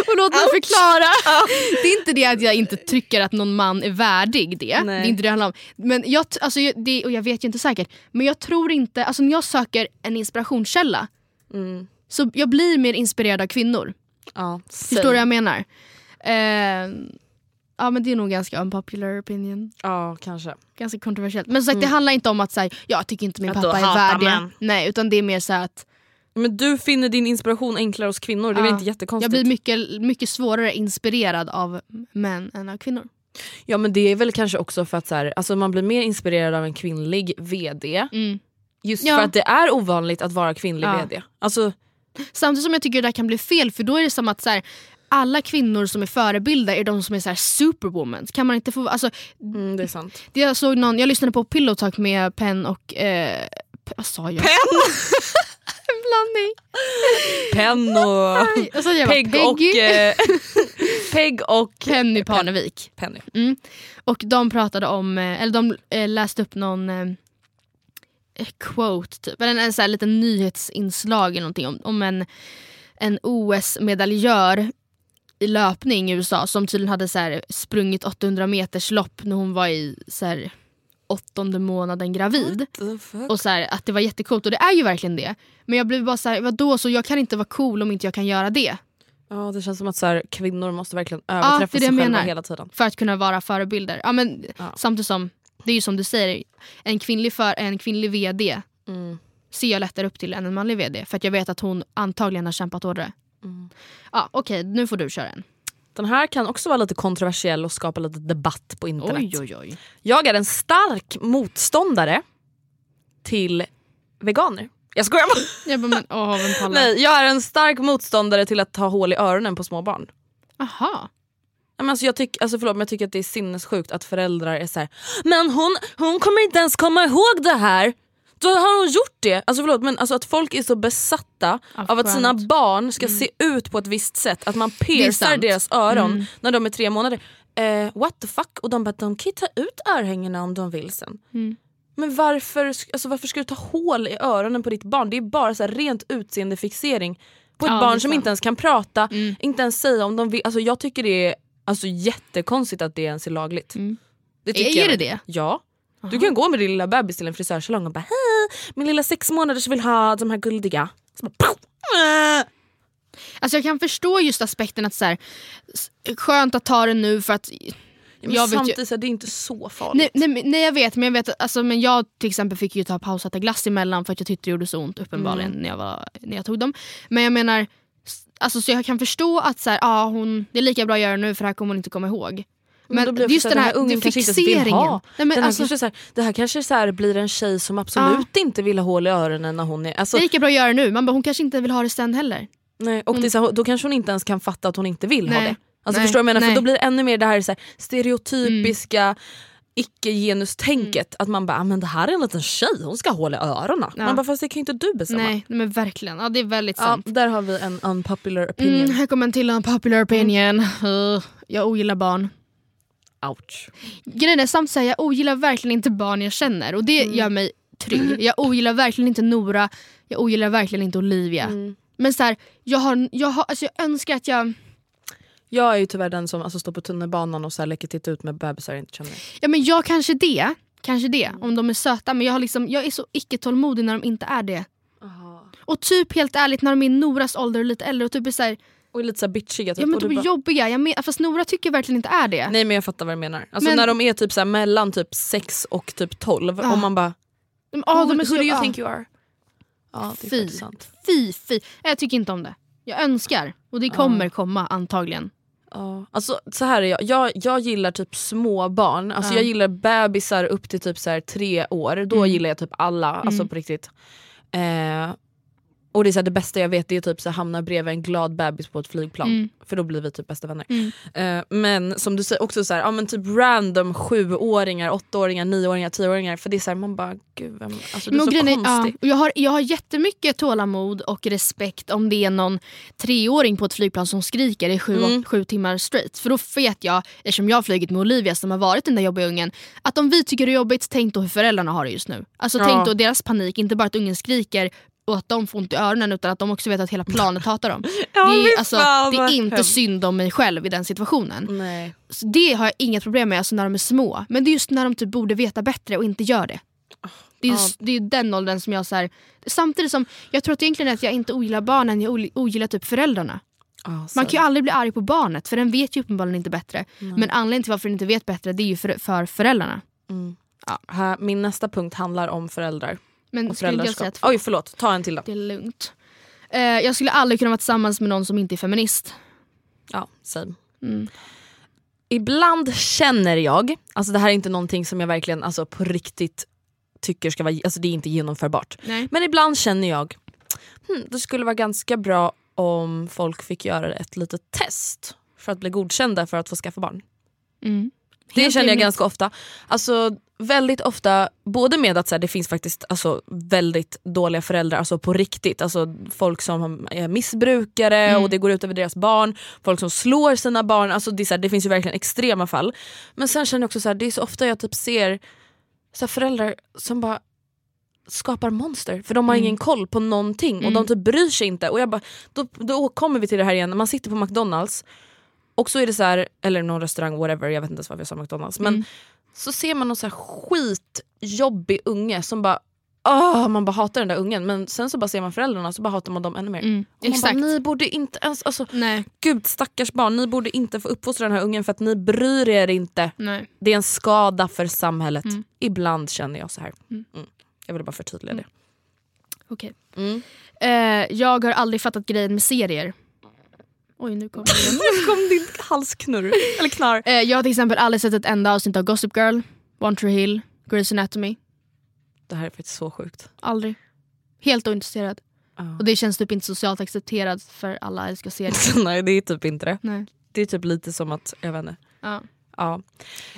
[0.08, 1.38] och låt mig förklara.
[1.84, 4.82] Det är inte det att jag inte tycker att någon man är värdig det.
[4.84, 5.00] Nej.
[5.00, 5.54] Det är inte det det handlar om.
[5.76, 7.90] Men jag, alltså, det, och jag vet ju inte säkert.
[8.12, 11.08] Men jag tror inte, alltså när jag söker en inspirationskälla
[11.54, 11.88] Mm.
[12.08, 13.94] så jag blir mer inspirerad av kvinnor.
[14.36, 15.64] Ja, Förstår du vad jag menar?
[16.20, 16.90] Eh,
[17.78, 19.72] ja men det är nog ganska unpopular opinion.
[19.84, 20.54] Ja, kanske.
[20.78, 21.48] Ganska kontroversiellt.
[21.48, 23.66] Men som sagt det handlar inte om att säga, jag tycker inte min Mm.
[23.66, 24.26] Att pappa är värdig.
[24.26, 24.52] man.
[24.60, 25.86] Nej utan det är mer så att
[26.36, 28.74] Men du finner din inspiration enklare hos kvinnor, det är väl Ja.
[28.76, 29.32] inte jag jättekonstigt?
[29.32, 33.04] blir mycket, mycket svårare inspirerad av män än av kvinnor.
[33.66, 36.02] Ja men det är väl kanske också för att så här, alltså man blir mer
[36.02, 38.08] inspirerad av en kvinnlig VD.
[38.12, 38.40] Mm.
[38.84, 39.18] Just Ja.
[39.18, 40.98] för att det är ovanligt att vara kvinnlig Ja.
[40.98, 41.22] VD.
[41.40, 41.72] Alltså,
[42.32, 44.42] Samtidigt som jag tycker det där kan bli fel för då är det som att
[44.42, 44.62] så här,
[45.10, 48.28] alla kvinnor som är förebilder är de som är så här superwoman.
[48.34, 49.10] Kan man inte få, alltså,
[49.42, 50.22] mm, det är sant.
[50.34, 52.96] det jag, såg någon, jag lyssnade på Pillow Talk med Penn och...
[52.96, 53.48] Eh,
[53.98, 54.44] vad sa jag?
[54.44, 54.82] Penn!
[55.90, 56.54] En blandning.
[57.54, 59.72] Penn och Och så jag bara, Peg Peggy.
[59.72, 59.78] och...
[59.78, 60.14] Eh,
[61.12, 61.72] Peg och...
[61.86, 62.92] Penny Parnevik.
[62.96, 63.20] Penny.
[64.04, 67.08] Och de pratade om, eh, eller de eh, läste upp någon eh,
[68.36, 72.26] eh, quote typ, eller en, en så här liten nyhetsinslag eller någonting om, om en,
[73.00, 74.72] en OS-medaljör
[75.40, 79.54] i löpning i USA som tydligen hade så här sprungit 800 meters lopp när hon
[79.54, 80.52] var i så här,
[81.08, 82.66] åttonde månaden gravid.
[83.30, 85.36] Och så här, att det var jättecoolt och det är ju verkligen det.
[85.66, 88.08] Men jag blev bara så här, vadå så jag kan inte vara cool om inte
[88.08, 88.78] jag kan göra det.
[89.30, 92.22] Ja det känns som att så här, kvinnor måste verkligen överträffa är det sig själva
[92.22, 92.70] hela tiden.
[92.74, 94.02] För att kunna vara förebilder.
[94.04, 94.74] Ja, men, Ja.
[94.76, 95.30] Samtidigt som,
[95.64, 96.44] det är ju som du säger,
[96.84, 99.18] en kvinnlig, för, en kvinnlig VD Mm.
[99.52, 101.06] ser jag lättare upp till än en manlig VD.
[101.06, 103.12] För att jag vet att hon antagligen har kämpat hårdare.
[103.48, 103.70] Mm.
[104.12, 105.44] Ja, Okej, nu får du köra en.
[105.94, 109.40] Den här kan också vara lite kontroversiell och skapa lite debatt på internet.
[109.40, 109.78] oj, oj.
[110.02, 112.22] Jag är en stark motståndare
[113.24, 113.66] till
[114.20, 114.70] veganer.
[114.96, 115.72] Jag skojar bara.
[115.72, 116.74] Jag bara, men åh, vem pallar?
[116.74, 120.08] Nej, jag är en stark motståndare till att ta hål i öronen på små barn.
[120.60, 121.10] Aha.
[121.78, 124.56] Men alltså jag, tyck, alltså förlåt, men jag tycker att det är sinnessjukt att föräldrar
[124.56, 124.90] är så här.
[125.24, 127.94] Men hon, hon kommer inte ens komma ihåg det här.
[128.40, 129.44] Då har hon gjort det.
[129.48, 133.08] Alltså förlåt men alltså att folk är så besatta Av av att sina barn ska
[133.08, 134.48] se ut på ett visst sätt.
[134.48, 135.28] Att man piercar.
[135.28, 135.40] Mm.
[135.42, 137.20] deras öron när de är tre månader.
[137.56, 138.60] Eh, what the fuck?
[138.62, 141.18] Och de bara de kan ta ut örhängena om de vill sen.
[141.34, 141.56] Mm.
[141.96, 145.10] Men varför, alltså varför ska du ta hål i öronen på ditt barn?
[145.10, 147.20] Det är bara så här rent utseendefixering
[147.58, 149.36] på ett Ja, barn som inte ens kan prata, Mm.
[149.40, 150.42] inte ens säga om de vill.
[150.44, 151.36] Alltså jag tycker det är
[151.66, 153.76] alltså, jättekonstigt att det ens är lagligt.
[153.76, 153.98] Mm.
[154.44, 154.90] Det är jag.
[154.90, 155.20] det det?
[155.26, 155.62] Ja.
[156.12, 159.04] Du kan gå med din lilla bebis till en frisörsalong och bara hej, min lilla
[159.04, 160.90] sex månaders vill ha de här guldiga.
[161.20, 161.56] Så bara.
[163.40, 165.18] Alltså jag kan förstå just aspekten att så här,
[166.18, 167.50] skönt att ta det nu för att
[168.22, 170.12] men jag vet ju, samtidigt så är det inte så farligt.
[170.14, 172.84] Nej, nej, nej jag vet men jag vet alltså, men jag till exempel fick ju
[172.84, 175.52] ta paus och äta glass emellan för att jag tyckte det gjorde så ont uppenbarligen
[175.52, 175.62] Mm.
[175.62, 176.74] när, jag var, när jag tog dem.
[177.10, 177.68] Men jag menar,
[178.40, 181.02] alltså, så jag kan förstå att så här, ah, hon, det är lika bra att
[181.02, 182.44] göra nu för det här kommer hon inte komma ihåg.
[182.90, 184.74] Men, det just den här, ungen inte vill fixeringen.
[184.74, 185.02] ha.
[185.18, 187.78] Nej, men alltså, kanske så här, det här kanske så här blir en tjej som
[187.80, 189.94] absolut inte vill ha hål i öronen när hon är...
[190.00, 191.84] Alltså, det är lika bra att göra nu, man bara, hon kanske inte vill ha
[191.84, 192.48] det sen heller.
[192.80, 195.30] nej, och så här, då kanske hon inte ens kan fatta att hon inte vill
[195.30, 195.50] ha Nej.
[195.50, 195.56] det.
[195.84, 196.48] Alltså, Nej, förstår du vad jag menar?
[196.48, 199.16] För då blir det ännu mer det här, så här stereotypiska
[199.76, 201.16] icke-genustänket.
[201.20, 203.34] Att man bara, "Ah, men det här är en liten tjej, hon ska ha hål
[203.34, 203.90] i öronen.
[203.96, 204.06] Ja.
[204.06, 205.24] Man bara, fast det kan ju inte du bestämma.
[205.24, 207.06] Nej, men verkligen, ja, det är väldigt Ja, sant.
[207.10, 208.82] där har vi en unpopular opinion.
[208.86, 210.60] Mm, här kommer en till unpopular opinion.
[210.84, 212.30] Uh, jag ogillar barn.
[213.26, 213.70] Ouch.
[214.06, 217.52] Grejen är samt säga jag ogillar verkligen inte barn jag känner och det gör mig
[217.78, 218.16] trygg.
[218.22, 219.70] Jag ogillar verkligen inte Nora,
[220.08, 221.50] jag ogillar verkligen inte Olivia.
[221.98, 224.54] Men så här, jag, har, jag, har, alltså jag önskar att jag...
[225.50, 228.12] Jag är ju tyvärr den som alltså, står på tunnelbanan och så här, leker titta
[228.12, 229.12] ut med bebisar jag inte känner.
[229.42, 232.68] Ja men jag kanske det, kanske det om de är söta men jag, har liksom,
[232.68, 234.66] jag är så icke tålmodig när de inte är det.
[235.60, 238.28] Och typ helt ärligt när de är i Noras ålder och lite äldre och typ
[238.28, 238.58] är så här,
[238.98, 239.76] Och är lite så bitchiga.
[239.76, 239.82] Typ.
[239.82, 242.50] ja men de är bara, jobbiga, jag men, fast Nora tycker verkligen inte är det.
[242.50, 243.46] Nej men jag fattar vad du menar.
[243.52, 246.72] Alltså Men- när de är typ så mellan typ 6 och typ 12 Ja.
[246.72, 247.14] och man bara
[247.72, 248.62] De, ah, who, de är så, who do you ah.
[248.62, 249.06] think you are?
[249.94, 250.50] Ja det Fy.
[251.06, 251.60] Fy, fy.
[251.84, 252.56] Jag tycker inte om det.
[252.84, 255.30] Jag önskar och det kommer komma antagligen.
[255.72, 256.06] Ja.
[256.12, 257.04] Alltså, så här är jag.
[257.04, 259.12] jag, jag gillar typ små barn.
[259.12, 259.36] Alltså, Ja.
[259.38, 262.06] Jag gillar bebisar upp till typ så här tre år.
[262.06, 262.30] Då Mm.
[262.30, 263.16] gillar jag typ alla.
[263.16, 263.90] Alltså på riktigt.
[264.52, 265.10] Eh,
[265.92, 267.92] och det, är så här, det bästa jag vet är typ så här, hamna bredvid
[267.94, 269.28] en glad bebis på ett flygplan.
[269.30, 269.50] Mm.
[269.66, 270.66] För då blir vi typ bästa vänner.
[270.70, 270.92] Mm.
[271.40, 275.90] Eh, men som du säger också så här, ja, men typ random sjuåringar, åttaåringar, nioåringar,
[275.90, 276.38] tioåringar.
[276.38, 278.96] För det är så man bara gud vem, alltså, du är så grejen konstig.
[279.02, 282.60] ja, jag, har, jag har jättemycket tålamod och respekt om det är någon
[283.02, 285.24] treåring på ett flygplan som skriker i sju, Mm.
[285.24, 286.18] sju timmar straight.
[286.18, 289.04] För då vet jag, eftersom jag har flugit med Olivia som har varit den där
[289.04, 291.92] jobbiga ungen, att om vi tycker det är jobbigt, tänk då hur föräldrarna har det
[291.92, 292.26] just nu.
[292.38, 292.66] Alltså Ja.
[292.66, 294.70] tänk då deras panik, inte bara att ungen skriker
[295.08, 297.46] och att de får ont i öronen utan att de också vet att hela planet
[297.46, 297.84] hatar dem.
[298.14, 298.76] Ja, det, är, alltså,
[299.12, 301.48] det är inte synd om mig själv i den situationen.
[301.50, 301.96] Nej.
[302.10, 304.26] Så det har jag inget problem med alltså, när de är små.
[304.30, 306.60] Men det är just när de typ borde veta bättre och inte gör det.
[307.42, 307.58] Det är, Ja.
[307.58, 309.10] just, det är den åldern som jag så här,
[309.48, 313.40] Samtidigt som jag tror att egentligen att jag inte ogillar barnen, jag ogillar- typ föräldrarna.
[314.16, 316.86] Man kan ju aldrig bli arg på barnet för den vet ju uppenbarligen inte bättre.
[317.00, 319.82] Men anledningen till varför den inte vet bättre det är ju för, för föräldrarna.
[320.88, 322.98] Här, min nästa punkt handlar om föräldrar.
[323.38, 324.14] Men Och inte föräldraskap.
[324.14, 324.28] två?
[324.28, 325.22] Oj förlåt, ta en till då.
[325.26, 325.94] Det är lugnt.
[326.50, 329.14] Eh, jag skulle aldrig kunna vara tillsammans med någon som inte är feminist.
[329.92, 330.54] Ja, same.
[330.82, 331.08] Mm.
[332.10, 336.46] Ibland känner jag, alltså det här är inte någonting som jag verkligen alltså, på riktigt
[337.00, 338.78] tycker ska vara, alltså det är inte genomförbart.
[338.84, 339.08] Nej.
[339.12, 340.16] Men ibland känner jag,
[340.88, 345.60] hmm, det skulle vara ganska bra om folk fick göra ett litet test för att
[345.60, 347.02] bli godkända för att få skaffa barn.
[347.64, 347.92] Mm.
[348.34, 349.32] Det Helt känner jag ganska ofta.
[349.68, 354.78] Alltså väldigt ofta, både med att så här, det finns faktiskt alltså, väldigt dåliga föräldrar,
[354.80, 355.62] alltså på riktigt.
[355.62, 358.24] Alltså folk som är missbrukare Mm.
[358.24, 359.36] och det går ut över deras barn.
[359.64, 360.92] Folk som slår sina barn.
[360.92, 362.74] Alltså, det, här, det finns ju verkligen extrema fall.
[363.16, 365.20] Men sen känner jag också så här, det är så ofta jag typ ser
[365.94, 367.20] så här, föräldrar som bara
[368.08, 369.44] skapar monster för de har Mm.
[369.46, 371.70] ingen koll på någonting och de typ bryr sig inte.
[371.70, 372.02] Och jag bara,
[372.34, 374.86] då, då kommer vi till det här igen, man sitter på McDonalds
[375.58, 378.02] och så är det så här, eller någon restaurang, whatever, jag vet inte ens varför
[378.02, 378.60] jag sa McDonalds.
[378.60, 378.84] Men Mm.
[379.34, 382.60] så ser man någon så här skitjobbig unge som bara
[383.10, 385.82] Ah, man bara hatar den där ungen men sen så bara ser man föräldrarna så
[385.82, 386.64] bara hatar man dem ännu mer.
[386.64, 386.86] Mm.
[387.22, 391.28] Bara, ni borde inte ens, alltså, Nej, gud stackars barn, ni borde inte få uppfostra
[391.28, 393.12] den här ungen för att ni bryr er inte.
[393.18, 393.50] nej.
[393.60, 395.26] Det är en skada för samhället.
[395.26, 395.44] Mm.
[395.60, 396.74] Ibland känner jag så här.
[396.92, 397.06] Mm.
[397.14, 397.26] Mm.
[397.68, 398.46] Jag ville bara förtydliga det.
[399.48, 399.74] Okej.
[399.96, 400.22] Mm.
[400.62, 402.94] Eh, jag har aldrig fattat grejen med serier.
[404.00, 404.44] Oj, nu kom.
[404.72, 407.02] Nu kom din halsknurr, eller knarr.
[407.06, 409.40] eh, Jag har till exempel aldrig sett ett enda avsnitt av Gossip Girl,
[409.80, 411.36] One Tree Hill, Grey's Anatomy.
[412.28, 413.30] Det här är faktiskt så sjukt.
[413.40, 413.76] Aldrig.
[414.42, 415.22] Helt ointresserad.
[415.58, 415.78] Ja.
[415.80, 418.84] Och det känns typ inte socialt accepterat för alla älskar serier.
[418.84, 419.78] Nej det är typ inte det.
[419.82, 420.06] Nej.
[420.32, 421.76] Det är typ lite som att, jag vet inte.
[422.02, 422.22] Ja.
[422.58, 422.82] Ja.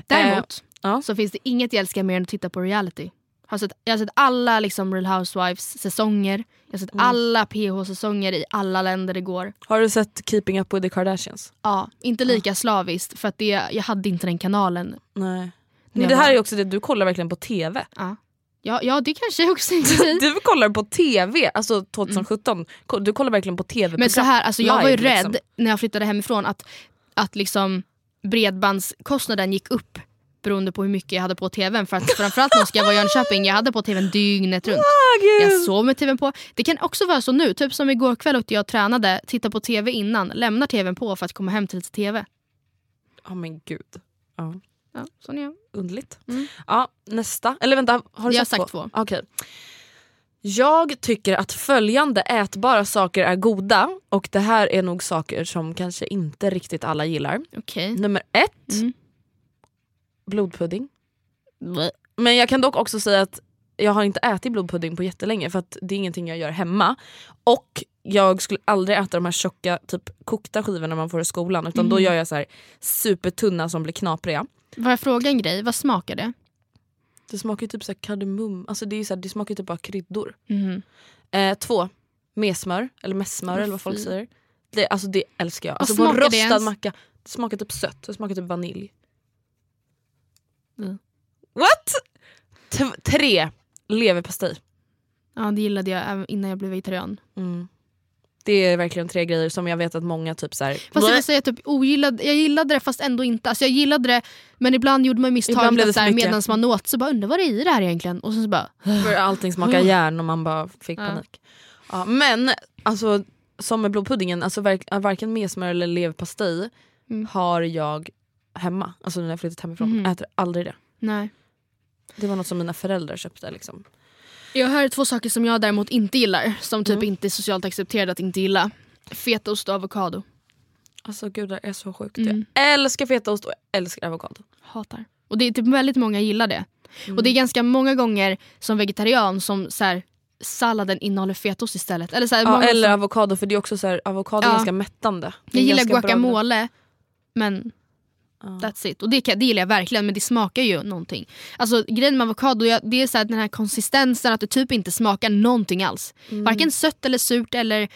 [0.07, 1.01] Däremot ja.
[1.01, 3.09] så finns det inget jag älskar mer än att titta på reality.
[3.49, 6.43] Har sett, jag har sett alla liksom Real Housewives säsonger.
[6.65, 7.05] Jag har sett Mm.
[7.05, 9.53] alla PH-säsonger i alla länder det går.
[9.67, 11.53] Har du sett Keeping Up With The Kardashians?
[11.61, 14.95] Ja, inte lika slaviskt för att det, jag hade inte den kanalen.
[15.15, 15.51] Nej.
[15.93, 17.85] Men det här var- är också det, du kollar verkligen på TV.
[17.95, 18.15] Ja,
[18.61, 22.65] ja, ja det kanske jag också inte Du kollar på TV, alltså 2017.
[22.85, 25.25] Ko- Du kollar verkligen på TV Men så här, alltså jag var ju live, rädd
[25.27, 25.41] liksom.
[25.57, 26.63] när jag flyttade hemifrån att,
[27.13, 27.83] att liksom
[28.31, 29.99] bredbandskostnaden gick upp
[30.41, 31.87] beroende på hur mycket jag hade på tvn.
[31.87, 34.79] För att framförallt när jag var i Jönköping, jag hade på tvn dygnet runt.
[35.41, 36.31] Jag sov med tvn på.
[36.53, 39.51] Det kan också vara så nu, typ som igår kväll åkte jag och tränade, tittade
[39.51, 42.25] på tv innan, lämnar tvn på för att komma hem till lite tv.
[43.27, 43.81] Ja men gud.
[44.37, 44.53] Ja.
[44.93, 45.53] Ja, sån är jag.
[45.73, 46.19] Underligt.
[46.27, 46.47] Mm.
[46.67, 47.57] Ja, nästa.
[47.61, 48.83] Eller vänta, har du Jag sagt, sagt två?
[48.83, 49.01] två.
[49.01, 49.21] Okej.
[50.41, 55.73] Jag tycker att följande ätbara saker är goda och det här är nog saker som
[55.73, 57.39] kanske inte riktigt alla gillar.
[57.57, 57.93] Okej.
[57.95, 58.93] Nummer ett, Mm.
[60.29, 60.89] Blodpudding.
[62.15, 63.39] Men jag kan dock också säga att
[63.77, 66.95] jag har inte ätit blodpudding på jättelänge för att det är ingenting jag gör hemma.
[67.43, 71.67] Och jag skulle aldrig äta de här tjocka typ kokta skivorna man får i skolan
[71.67, 72.45] utan då gör jag så här
[72.79, 74.45] supertunna som blir knapriga.
[74.75, 76.33] Får jag fråga en grej, vad smakar det?
[77.31, 80.35] Det smakar typ så kardemum, alltså det, är så här, det smakar typ bara kryddor.
[80.47, 80.81] Mhm.
[81.31, 81.89] Eh, två,
[82.33, 84.27] med smör eller med smör Åh, eller vad folk säger.
[84.71, 85.77] Det, alltså det älskar jag.
[85.79, 86.63] Alltså på en rostad ens?
[86.63, 88.91] macka, det smakar typ sött, det smakar typ vanilj.
[90.79, 90.97] Mm.
[91.53, 91.93] What?
[92.69, 93.49] T- tre,
[93.87, 94.55] leverpastej.
[95.35, 97.19] Ja det gillade jag innan jag blev vegetarian.
[97.37, 97.67] Mm.
[98.43, 101.13] Det är verkligen tre grejer som jag vet att många typ så här, Fast jag
[101.15, 103.49] vill säga typ ogillade, jag gillade det fast ändå inte.
[103.49, 104.21] Alltså jag gillade det
[104.57, 105.51] men ibland gjorde man så
[106.11, 106.15] mycket.
[106.15, 108.19] medan man åt så bara undrar vad det är i det här egentligen.
[108.19, 108.69] Och sen så bara
[109.03, 111.07] för allting smakar järn och man bara fick Ja.
[111.07, 111.41] panik.
[111.91, 112.51] Ja, men
[112.83, 113.23] alltså
[113.59, 114.61] som med blodpuddingen, alltså
[114.91, 116.69] varken med smör eller leverpastej
[117.09, 117.25] Mm.
[117.31, 118.09] har jag
[118.53, 118.93] hemma.
[119.03, 119.89] Alltså när jag flyttat hemifrån.
[119.97, 120.05] Mhm.
[120.05, 120.75] Äter aldrig det.
[120.99, 121.29] nej.
[122.15, 123.51] Det var något som mina föräldrar köpte.
[123.51, 123.83] Liksom.
[124.53, 126.53] Jag har två saker som jag däremot inte gillar.
[126.61, 127.07] Som typ Mm.
[127.07, 128.71] inte är socialt accepterade att inte gilla.
[129.05, 130.23] Fetaost och avokado.
[131.03, 132.17] Alltså gud det är så sjukt.
[132.17, 132.45] Mm.
[132.53, 134.41] Jag älskar fetaost och jag älskar avokado.
[134.61, 135.05] Hatar.
[135.27, 136.65] Och det är typ väldigt många gillar det.
[137.05, 137.17] Mm.
[137.17, 140.03] Och det är ganska många gånger som vegetarian som så här,
[140.41, 142.13] salladen innehåller fetost istället.
[142.13, 144.49] Eller, så här, Ja, eller som, avokado för det är också så här, avokado är
[144.49, 144.53] Ja.
[144.53, 145.33] ganska mättande.
[145.51, 146.67] Jag gillar ganska bra- guacamole
[147.33, 147.71] men.
[148.43, 149.01] That's it.
[149.01, 151.29] Och det, det gillar jag verkligen men det smakar ju någonting.
[151.57, 154.71] Alltså grejen med avokado jag, det är så här, den här konsistensen att det typ
[154.71, 156.13] inte smakar någonting alls.
[156.29, 156.43] Mm.
[156.43, 157.89] Varken sött eller surt eller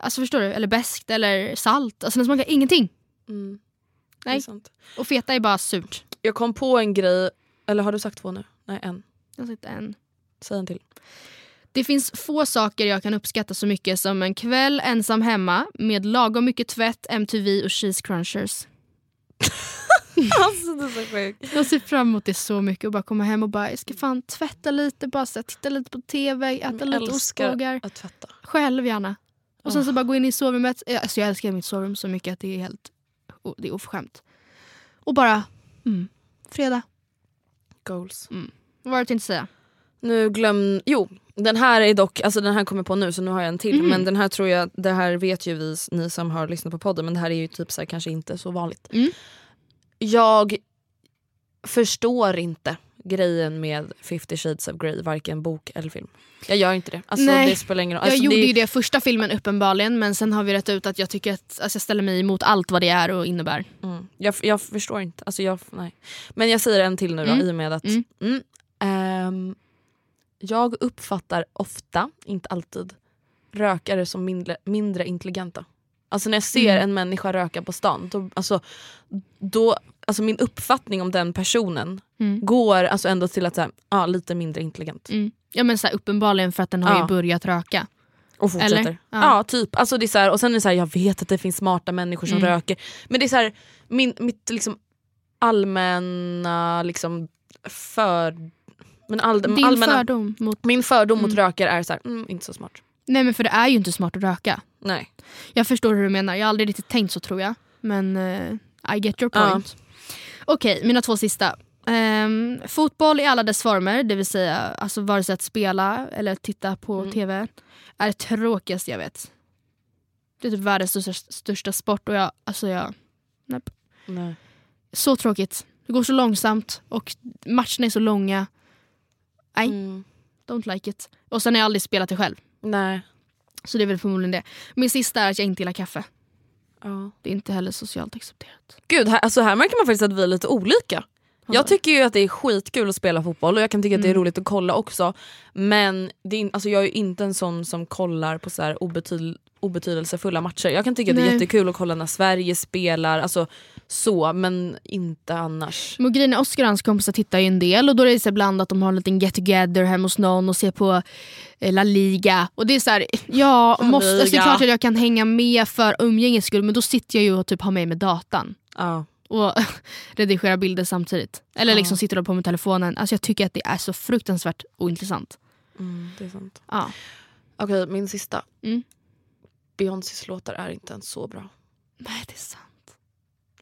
[0.00, 0.52] alltså förstår du?
[0.52, 2.04] Eller beskt eller salt.
[2.04, 2.88] Alltså den smakar ingenting.
[3.28, 3.58] Mm.
[4.24, 4.42] Nej.
[4.98, 6.04] Och feta är bara surt.
[6.22, 7.30] Jag kom på en grej,
[7.66, 8.44] eller har du sagt två nu?
[8.64, 9.02] Nej en.
[9.36, 9.94] Jag har sett en.
[10.40, 10.80] Säg en till.
[11.72, 16.06] Det finns få saker jag kan uppskatta så mycket som en kväll ensam hemma med
[16.06, 18.66] lagom mycket tvätt, MTV och cheese crunchers.
[20.44, 21.54] Alltså det är så sjukt.
[21.54, 23.94] Jag ser fram emot det så mycket och bara komma hem och bara jag ska
[23.94, 27.80] fan tvätta lite, bara så här, titta lite på TV, äta lite älskar ostbågar.
[27.82, 28.28] att tvätta.
[28.42, 29.16] Själv gärna.
[29.62, 30.82] Och sen så bara gå in i sovrummet.
[30.86, 32.92] Eh, Alltså jag älskar mitt sovrum så mycket att det är helt
[33.58, 34.22] det är oförskämt.
[35.00, 35.42] Och bara,
[35.86, 36.08] mm,
[36.50, 36.82] fredag.
[37.84, 38.28] Goals.
[38.82, 39.46] Vad var det du tänkte säga?
[40.00, 40.80] Nu glöm...
[40.86, 43.48] Jo, den här är dock, alltså den här kommer på nu så nu har jag
[43.48, 43.78] en till.
[43.80, 43.88] Mhm.
[43.88, 46.78] Men den här tror jag, det här vet ju vi, ni som har lyssnat på
[46.78, 48.88] podden men det här är ju typ så här, kanske inte så vanligt.
[48.92, 49.10] Mm.
[49.98, 50.56] Jag
[51.62, 56.06] förstår inte grejen med 50 shades of Grey, varken bok eller film.
[56.48, 57.02] Jag gör inte det.
[57.06, 58.06] Alltså, Nej, det spelar ingen roll.
[58.06, 60.86] jag Alltså, gjorde det, ju det första filmen uppenbarligen men sen har vi rätt ut
[60.86, 63.64] att jag tycker att alltså, jag ställer mig emot allt vad det är och innebär.
[63.82, 65.22] Mm, jag, jag förstår inte.
[65.26, 65.94] Alltså, jag, nej.
[66.30, 67.46] Men jag säger en till nu då Mm.
[67.46, 67.84] i och med att
[68.20, 68.42] Mm.
[68.78, 69.54] ehm,
[70.38, 72.94] jag uppfattar ofta, inte alltid,
[73.52, 75.64] rökare som mindre, mindre intelligenta.
[76.08, 76.82] Alltså när jag ser Mm.
[76.82, 78.60] en människa röka på stan, då, alltså,
[79.38, 79.76] då,
[80.06, 82.40] alltså min uppfattning om den personen Mm.
[82.46, 85.08] går alltså ändå till att säga, ja, lite mindre intelligent.
[85.10, 85.30] Mm.
[85.52, 87.00] Ja men så här, uppenbarligen för att den har Ja.
[87.00, 87.86] ju börjat röka.
[88.38, 88.76] Och fortsätter.
[88.76, 88.98] Eller?
[89.10, 89.20] Ja.
[89.36, 89.42] Ja.
[89.42, 89.76] typ.
[89.76, 91.38] Alltså det är så här, och sen är det så här, jag vet att det
[91.38, 92.48] finns smarta människor som Mm.
[92.50, 92.76] röker.
[93.08, 93.52] Men det är så här,
[93.88, 94.78] min, mitt liksom
[95.38, 97.28] allmänna liksom
[97.68, 98.50] för...
[99.08, 100.64] Men all, Din allmänna, fördom mot...
[100.64, 101.44] Min fördom mot Mm.
[101.46, 102.72] rökare är så här, mm, inte så smart.
[103.06, 104.60] Nej men för det är ju inte smart att röka.
[104.80, 105.12] Nej.
[105.52, 107.54] Jag förstår hur du menar, jag har aldrig riktigt tänkt så tror jag.
[107.80, 108.52] Men eh,
[108.96, 109.50] I get your Ja.
[109.50, 109.76] point.
[110.44, 111.56] Okej, mina två sista.
[111.86, 116.34] Ehm, fotboll i alla dess former, det vill säga alltså vare sig att spela eller
[116.34, 117.12] titta på Mm.
[117.12, 117.46] TV,
[117.98, 119.32] är det tråkigaste jag vet.
[120.40, 122.94] Det är typ världens största, största sport och jag, alltså jag,
[124.06, 124.34] Nej.
[124.92, 125.66] så tråkigt.
[125.86, 128.46] Det går så långsamt och matcherna är så långa.
[129.56, 130.04] Nej, Mm.
[130.46, 131.08] don't like it.
[131.28, 132.36] Och sen har jag aldrig spelat det själv.
[132.70, 133.00] Nej.
[133.64, 134.42] Så det är väl förmodligen det.
[134.74, 136.04] Min sista är att jag inte gillar kaffe.
[136.82, 137.10] Ja.
[137.22, 138.76] Det är inte heller socialt accepterat.
[138.88, 141.04] Gud, här, alltså här märker man faktiskt att vi är lite olika.
[141.48, 144.02] Jag tycker ju att det är skitkul att spela fotboll och jag kan tycka att
[144.02, 144.20] det är Mm.
[144.20, 145.14] roligt att kolla också.
[145.52, 148.82] Men det är, alltså jag är ju inte en sån som kollar på så här
[148.82, 150.68] obetyd, obetydelsefulla matcher.
[150.68, 151.34] Jag kan tycka att det är Nej.
[151.34, 153.46] jättekul att kolla när Sverige spelar, alltså
[153.88, 155.96] så, men inte annars.
[155.98, 158.20] Men grejen är, Oscar och hans kompisar tittar ju en del och då är det
[158.20, 161.02] så ibland att de har en liten get together hemma hos någon och ser på
[161.58, 162.48] eh, La Liga.
[162.54, 165.24] Och det är så här, ja, måste, alltså, det är klart att jag kan hänga
[165.24, 168.54] med för umgänges skull men då sitter jag ju och typ har med mig datan.
[168.76, 169.04] Ja.
[169.28, 169.52] och
[170.12, 171.42] redigerar bilder samtidigt.
[171.54, 171.76] Eller Ja.
[171.78, 172.98] liksom sitter och på med telefonen.
[172.98, 175.38] Alltså jag tycker att det är så fruktansvärt ointressant.
[175.78, 176.62] Mm, det är sant.
[176.70, 176.90] Ja.
[177.56, 178.42] Okej, min sista.
[178.62, 178.82] Mm.
[179.76, 181.48] Beyoncés låtar är inte ens så bra.
[181.98, 182.62] Nej det är sant.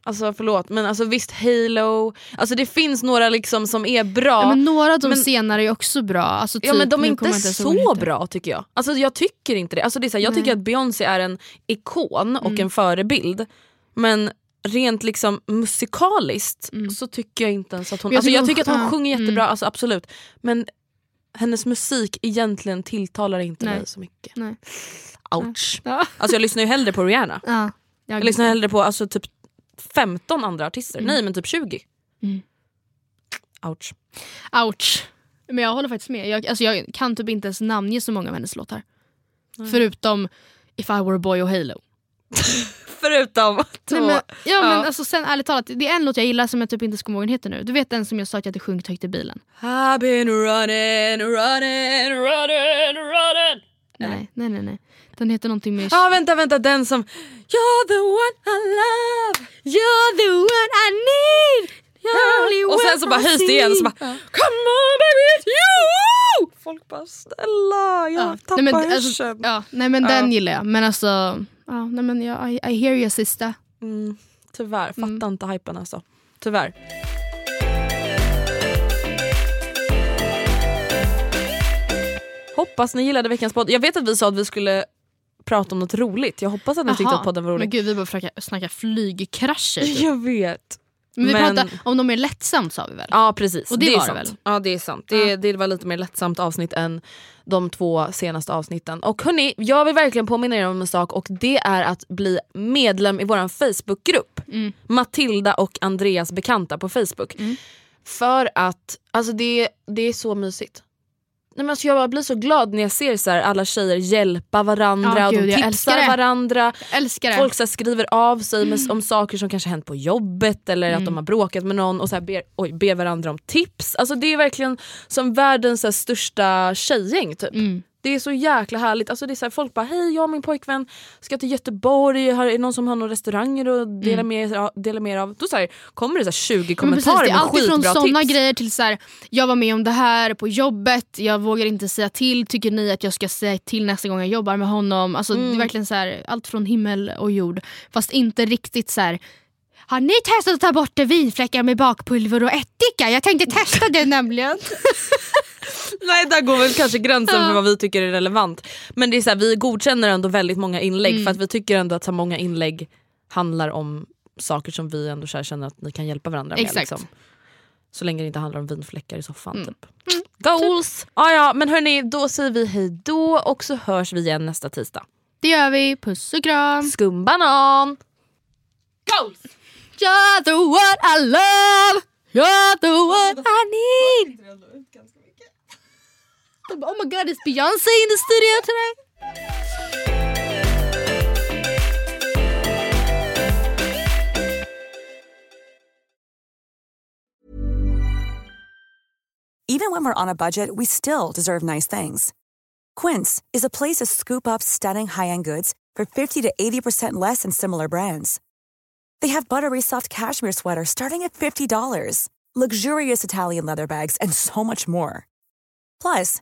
[0.07, 4.41] Alltså förlåt men alltså visst Halo, alltså det finns några liksom som är bra.
[4.41, 6.23] Ja, men några av de men- senare är också bra.
[6.23, 8.65] Alltså, Ja typ, men de är inte jag vad så bra tycker jag.
[8.73, 9.81] Alltså jag tycker inte det.
[9.81, 11.37] Alltså det är så här, jag tycker att Beyoncé är en
[11.67, 12.61] ikon och Mm.
[12.61, 13.45] en förebild.
[13.93, 14.31] Men
[14.67, 16.89] rent liksom musikaliskt Mm.
[16.89, 18.11] så tycker jag inte ens att hon...
[18.11, 19.23] Jag alltså tycker jag tycker att hon ja, sjunger mm.
[19.23, 20.07] jättebra, alltså absolut.
[20.41, 20.65] Men
[21.37, 23.77] hennes musik egentligen tilltalar inte Nej.
[23.77, 24.35] mig så mycket.
[24.35, 24.55] Nej.
[25.35, 25.81] Ouch.
[25.83, 26.05] Ja.
[26.17, 27.41] Alltså jag lyssnar ju hellre på Rihanna.
[27.45, 27.71] Ja.
[28.05, 29.23] Jag lyssnar hellre på alltså, typ
[29.93, 30.99] 15 andra artister.
[30.99, 31.13] Mm.
[31.13, 31.79] Nej men typ 20.
[32.23, 32.41] Mm.
[33.65, 33.93] Ouch.
[34.65, 35.07] Ouch.
[35.47, 36.29] Men jag håller faktiskt med.
[36.29, 38.81] Jag, alltså jag kan typ inte ens namnge så många av hennes låtar.
[39.71, 40.27] Förutom
[40.75, 41.81] If I were a boy och Halo.
[42.99, 43.95] Förutom två.
[43.95, 44.61] Nej, men, ja, Ja.
[44.61, 46.97] men alltså, sen ärligt talat, det är en låt jag gillar som jag typ inte
[46.97, 47.63] ska komma ihåg heter nu.
[47.63, 49.39] Du vet den som jag sa att jag hade sjungit högt i bilen?
[49.59, 53.63] I've been running, running, running, running.
[53.99, 54.61] Nej, nej, nej.
[54.61, 54.79] nej.
[55.17, 55.87] Den heter någonting med...
[55.91, 61.69] Ja vänta vänta den som You're the one I love You're the one I need!
[62.73, 63.91] Och sen så bara höjs det igen så bara.
[63.99, 66.49] Come on baby you!
[66.63, 68.37] Folk bara snälla jag Ja.
[68.45, 70.09] tappar Nej, men, alltså, ja, nej men Ja.
[70.09, 70.65] den gillar jag.
[70.65, 71.07] Men alltså,
[71.67, 73.53] ja, nej, men jag, I, I hear you sista.
[73.81, 74.17] mm,
[74.57, 75.23] tyvärr, fattar Mm.
[75.33, 76.01] inte hypen alltså.
[76.39, 76.73] Tyvärr.
[82.55, 83.69] Hoppas ni gillade veckans podd.
[83.69, 84.85] Jag vet att vi sa att vi skulle
[85.45, 86.41] prata om något roligt.
[86.41, 87.15] Jag hoppas att ni tyckte Jaha.
[87.15, 87.71] att podden var Men rolig.
[87.71, 89.81] gud vi bara försöka snacka flygkrascher.
[89.81, 89.99] typ.
[90.01, 90.79] Jag vet.
[91.17, 93.07] Men vi Men- pratar om de är lättsamt sa vi väl?
[93.11, 94.17] Ja precis, Och det är var det sant.
[94.29, 94.35] väl?
[94.43, 95.05] Ja det är sant.
[95.07, 95.37] Det, Ja.
[95.37, 97.01] det var lite mer lättsamt avsnitt än
[97.45, 98.99] de två senaste avsnitten.
[99.03, 102.39] Och hörni, jag vill verkligen påminna er om en sak och det är att bli
[102.53, 104.41] medlem i vår Facebookgrupp.
[104.47, 104.73] Mm.
[104.87, 107.35] Matilda och Andreas bekanta på Facebook.
[107.39, 107.55] Mm.
[108.05, 110.83] För att alltså det, det är så mysigt.
[111.57, 114.63] Nej, men alltså jag blir så glad när jag ser så här, alla tjejer hjälpa
[114.63, 116.73] varandra Ja, och gud, de tipsar varandra.
[117.37, 120.87] Folk så här, skriver av sig med, om saker som kanske hänt på jobbet eller
[120.89, 121.05] att Mm.
[121.05, 123.95] de har bråkat med någon och så här ber, oj, ber varandra om tips.
[123.95, 124.77] Alltså Det är verkligen
[125.07, 127.35] som världens så här, största tjejgäng.
[127.35, 127.53] Typ.
[127.53, 127.83] Mm.
[128.05, 129.09] Det är så jäkla härligt.
[129.09, 130.85] Alltså det är så här, folk bara hej jag och min pojkvän
[131.21, 134.27] ska till Göteborg, har, är det någon som har några restauranger att dela, Mm.
[134.27, 135.35] med, dela med av?
[135.39, 137.77] Då så här, kommer det så här 20 Men precis, kommentarer det är med från
[137.81, 138.31] skitbra såna tips.
[138.33, 138.97] grejer till så här,
[139.29, 142.91] jag var med om det här på jobbet, jag vågar inte säga till, tycker ni
[142.91, 145.15] att jag ska säga till nästa gång jag jobbar med honom?
[145.15, 145.53] Alltså, Det Mm.
[145.53, 147.59] är verkligen så här, allt från himmel och jord.
[147.93, 149.19] Fast inte riktigt så här.
[149.87, 153.09] Har ni testat att ta bort vinfläckar med bakpulver och ättika?
[153.09, 154.57] Jag tänkte testa det nämligen.
[156.01, 158.67] Nej där går väl kanske gränsen för vad vi tycker är relevant.
[158.95, 161.23] Men det är så här, vi godkänner ändå väldigt många inlägg Mm.
[161.23, 162.89] för att vi tycker ändå att så många inlägg
[163.29, 164.05] handlar om
[164.39, 166.65] saker som vi ändå känner att ni kan hjälpa varandra med.
[166.65, 166.79] Exakt.
[166.91, 167.07] Liksom.
[167.91, 169.55] Så länge det inte handlar om vinfläckar i soffan.
[169.55, 169.65] Mm.
[169.67, 169.85] Typ.
[170.39, 171.07] Goals!
[171.13, 174.69] Ah, ja, men hörni, då säger vi hej då och så hörs vi igen nästa
[174.69, 175.05] tisdag.
[175.39, 176.83] Det gör vi, puss och kram.
[176.83, 177.97] Skumbanan!
[179.11, 179.37] Goals!
[179.99, 182.01] You're the one I love,
[182.31, 184.39] you're the one I need.
[186.71, 188.93] Oh my god, is Beyoncé in the studio today?
[199.67, 202.33] Even when we're on a budget, we still deserve nice things.
[202.95, 207.41] Quince is a place to scoop up stunning high-end goods for 50 to 80% less
[207.41, 208.39] than similar brands.
[209.21, 214.63] They have buttery soft cashmere sweaters starting at $50, luxurious Italian leather bags, and so
[214.63, 215.27] much more.
[215.99, 216.41] Plus,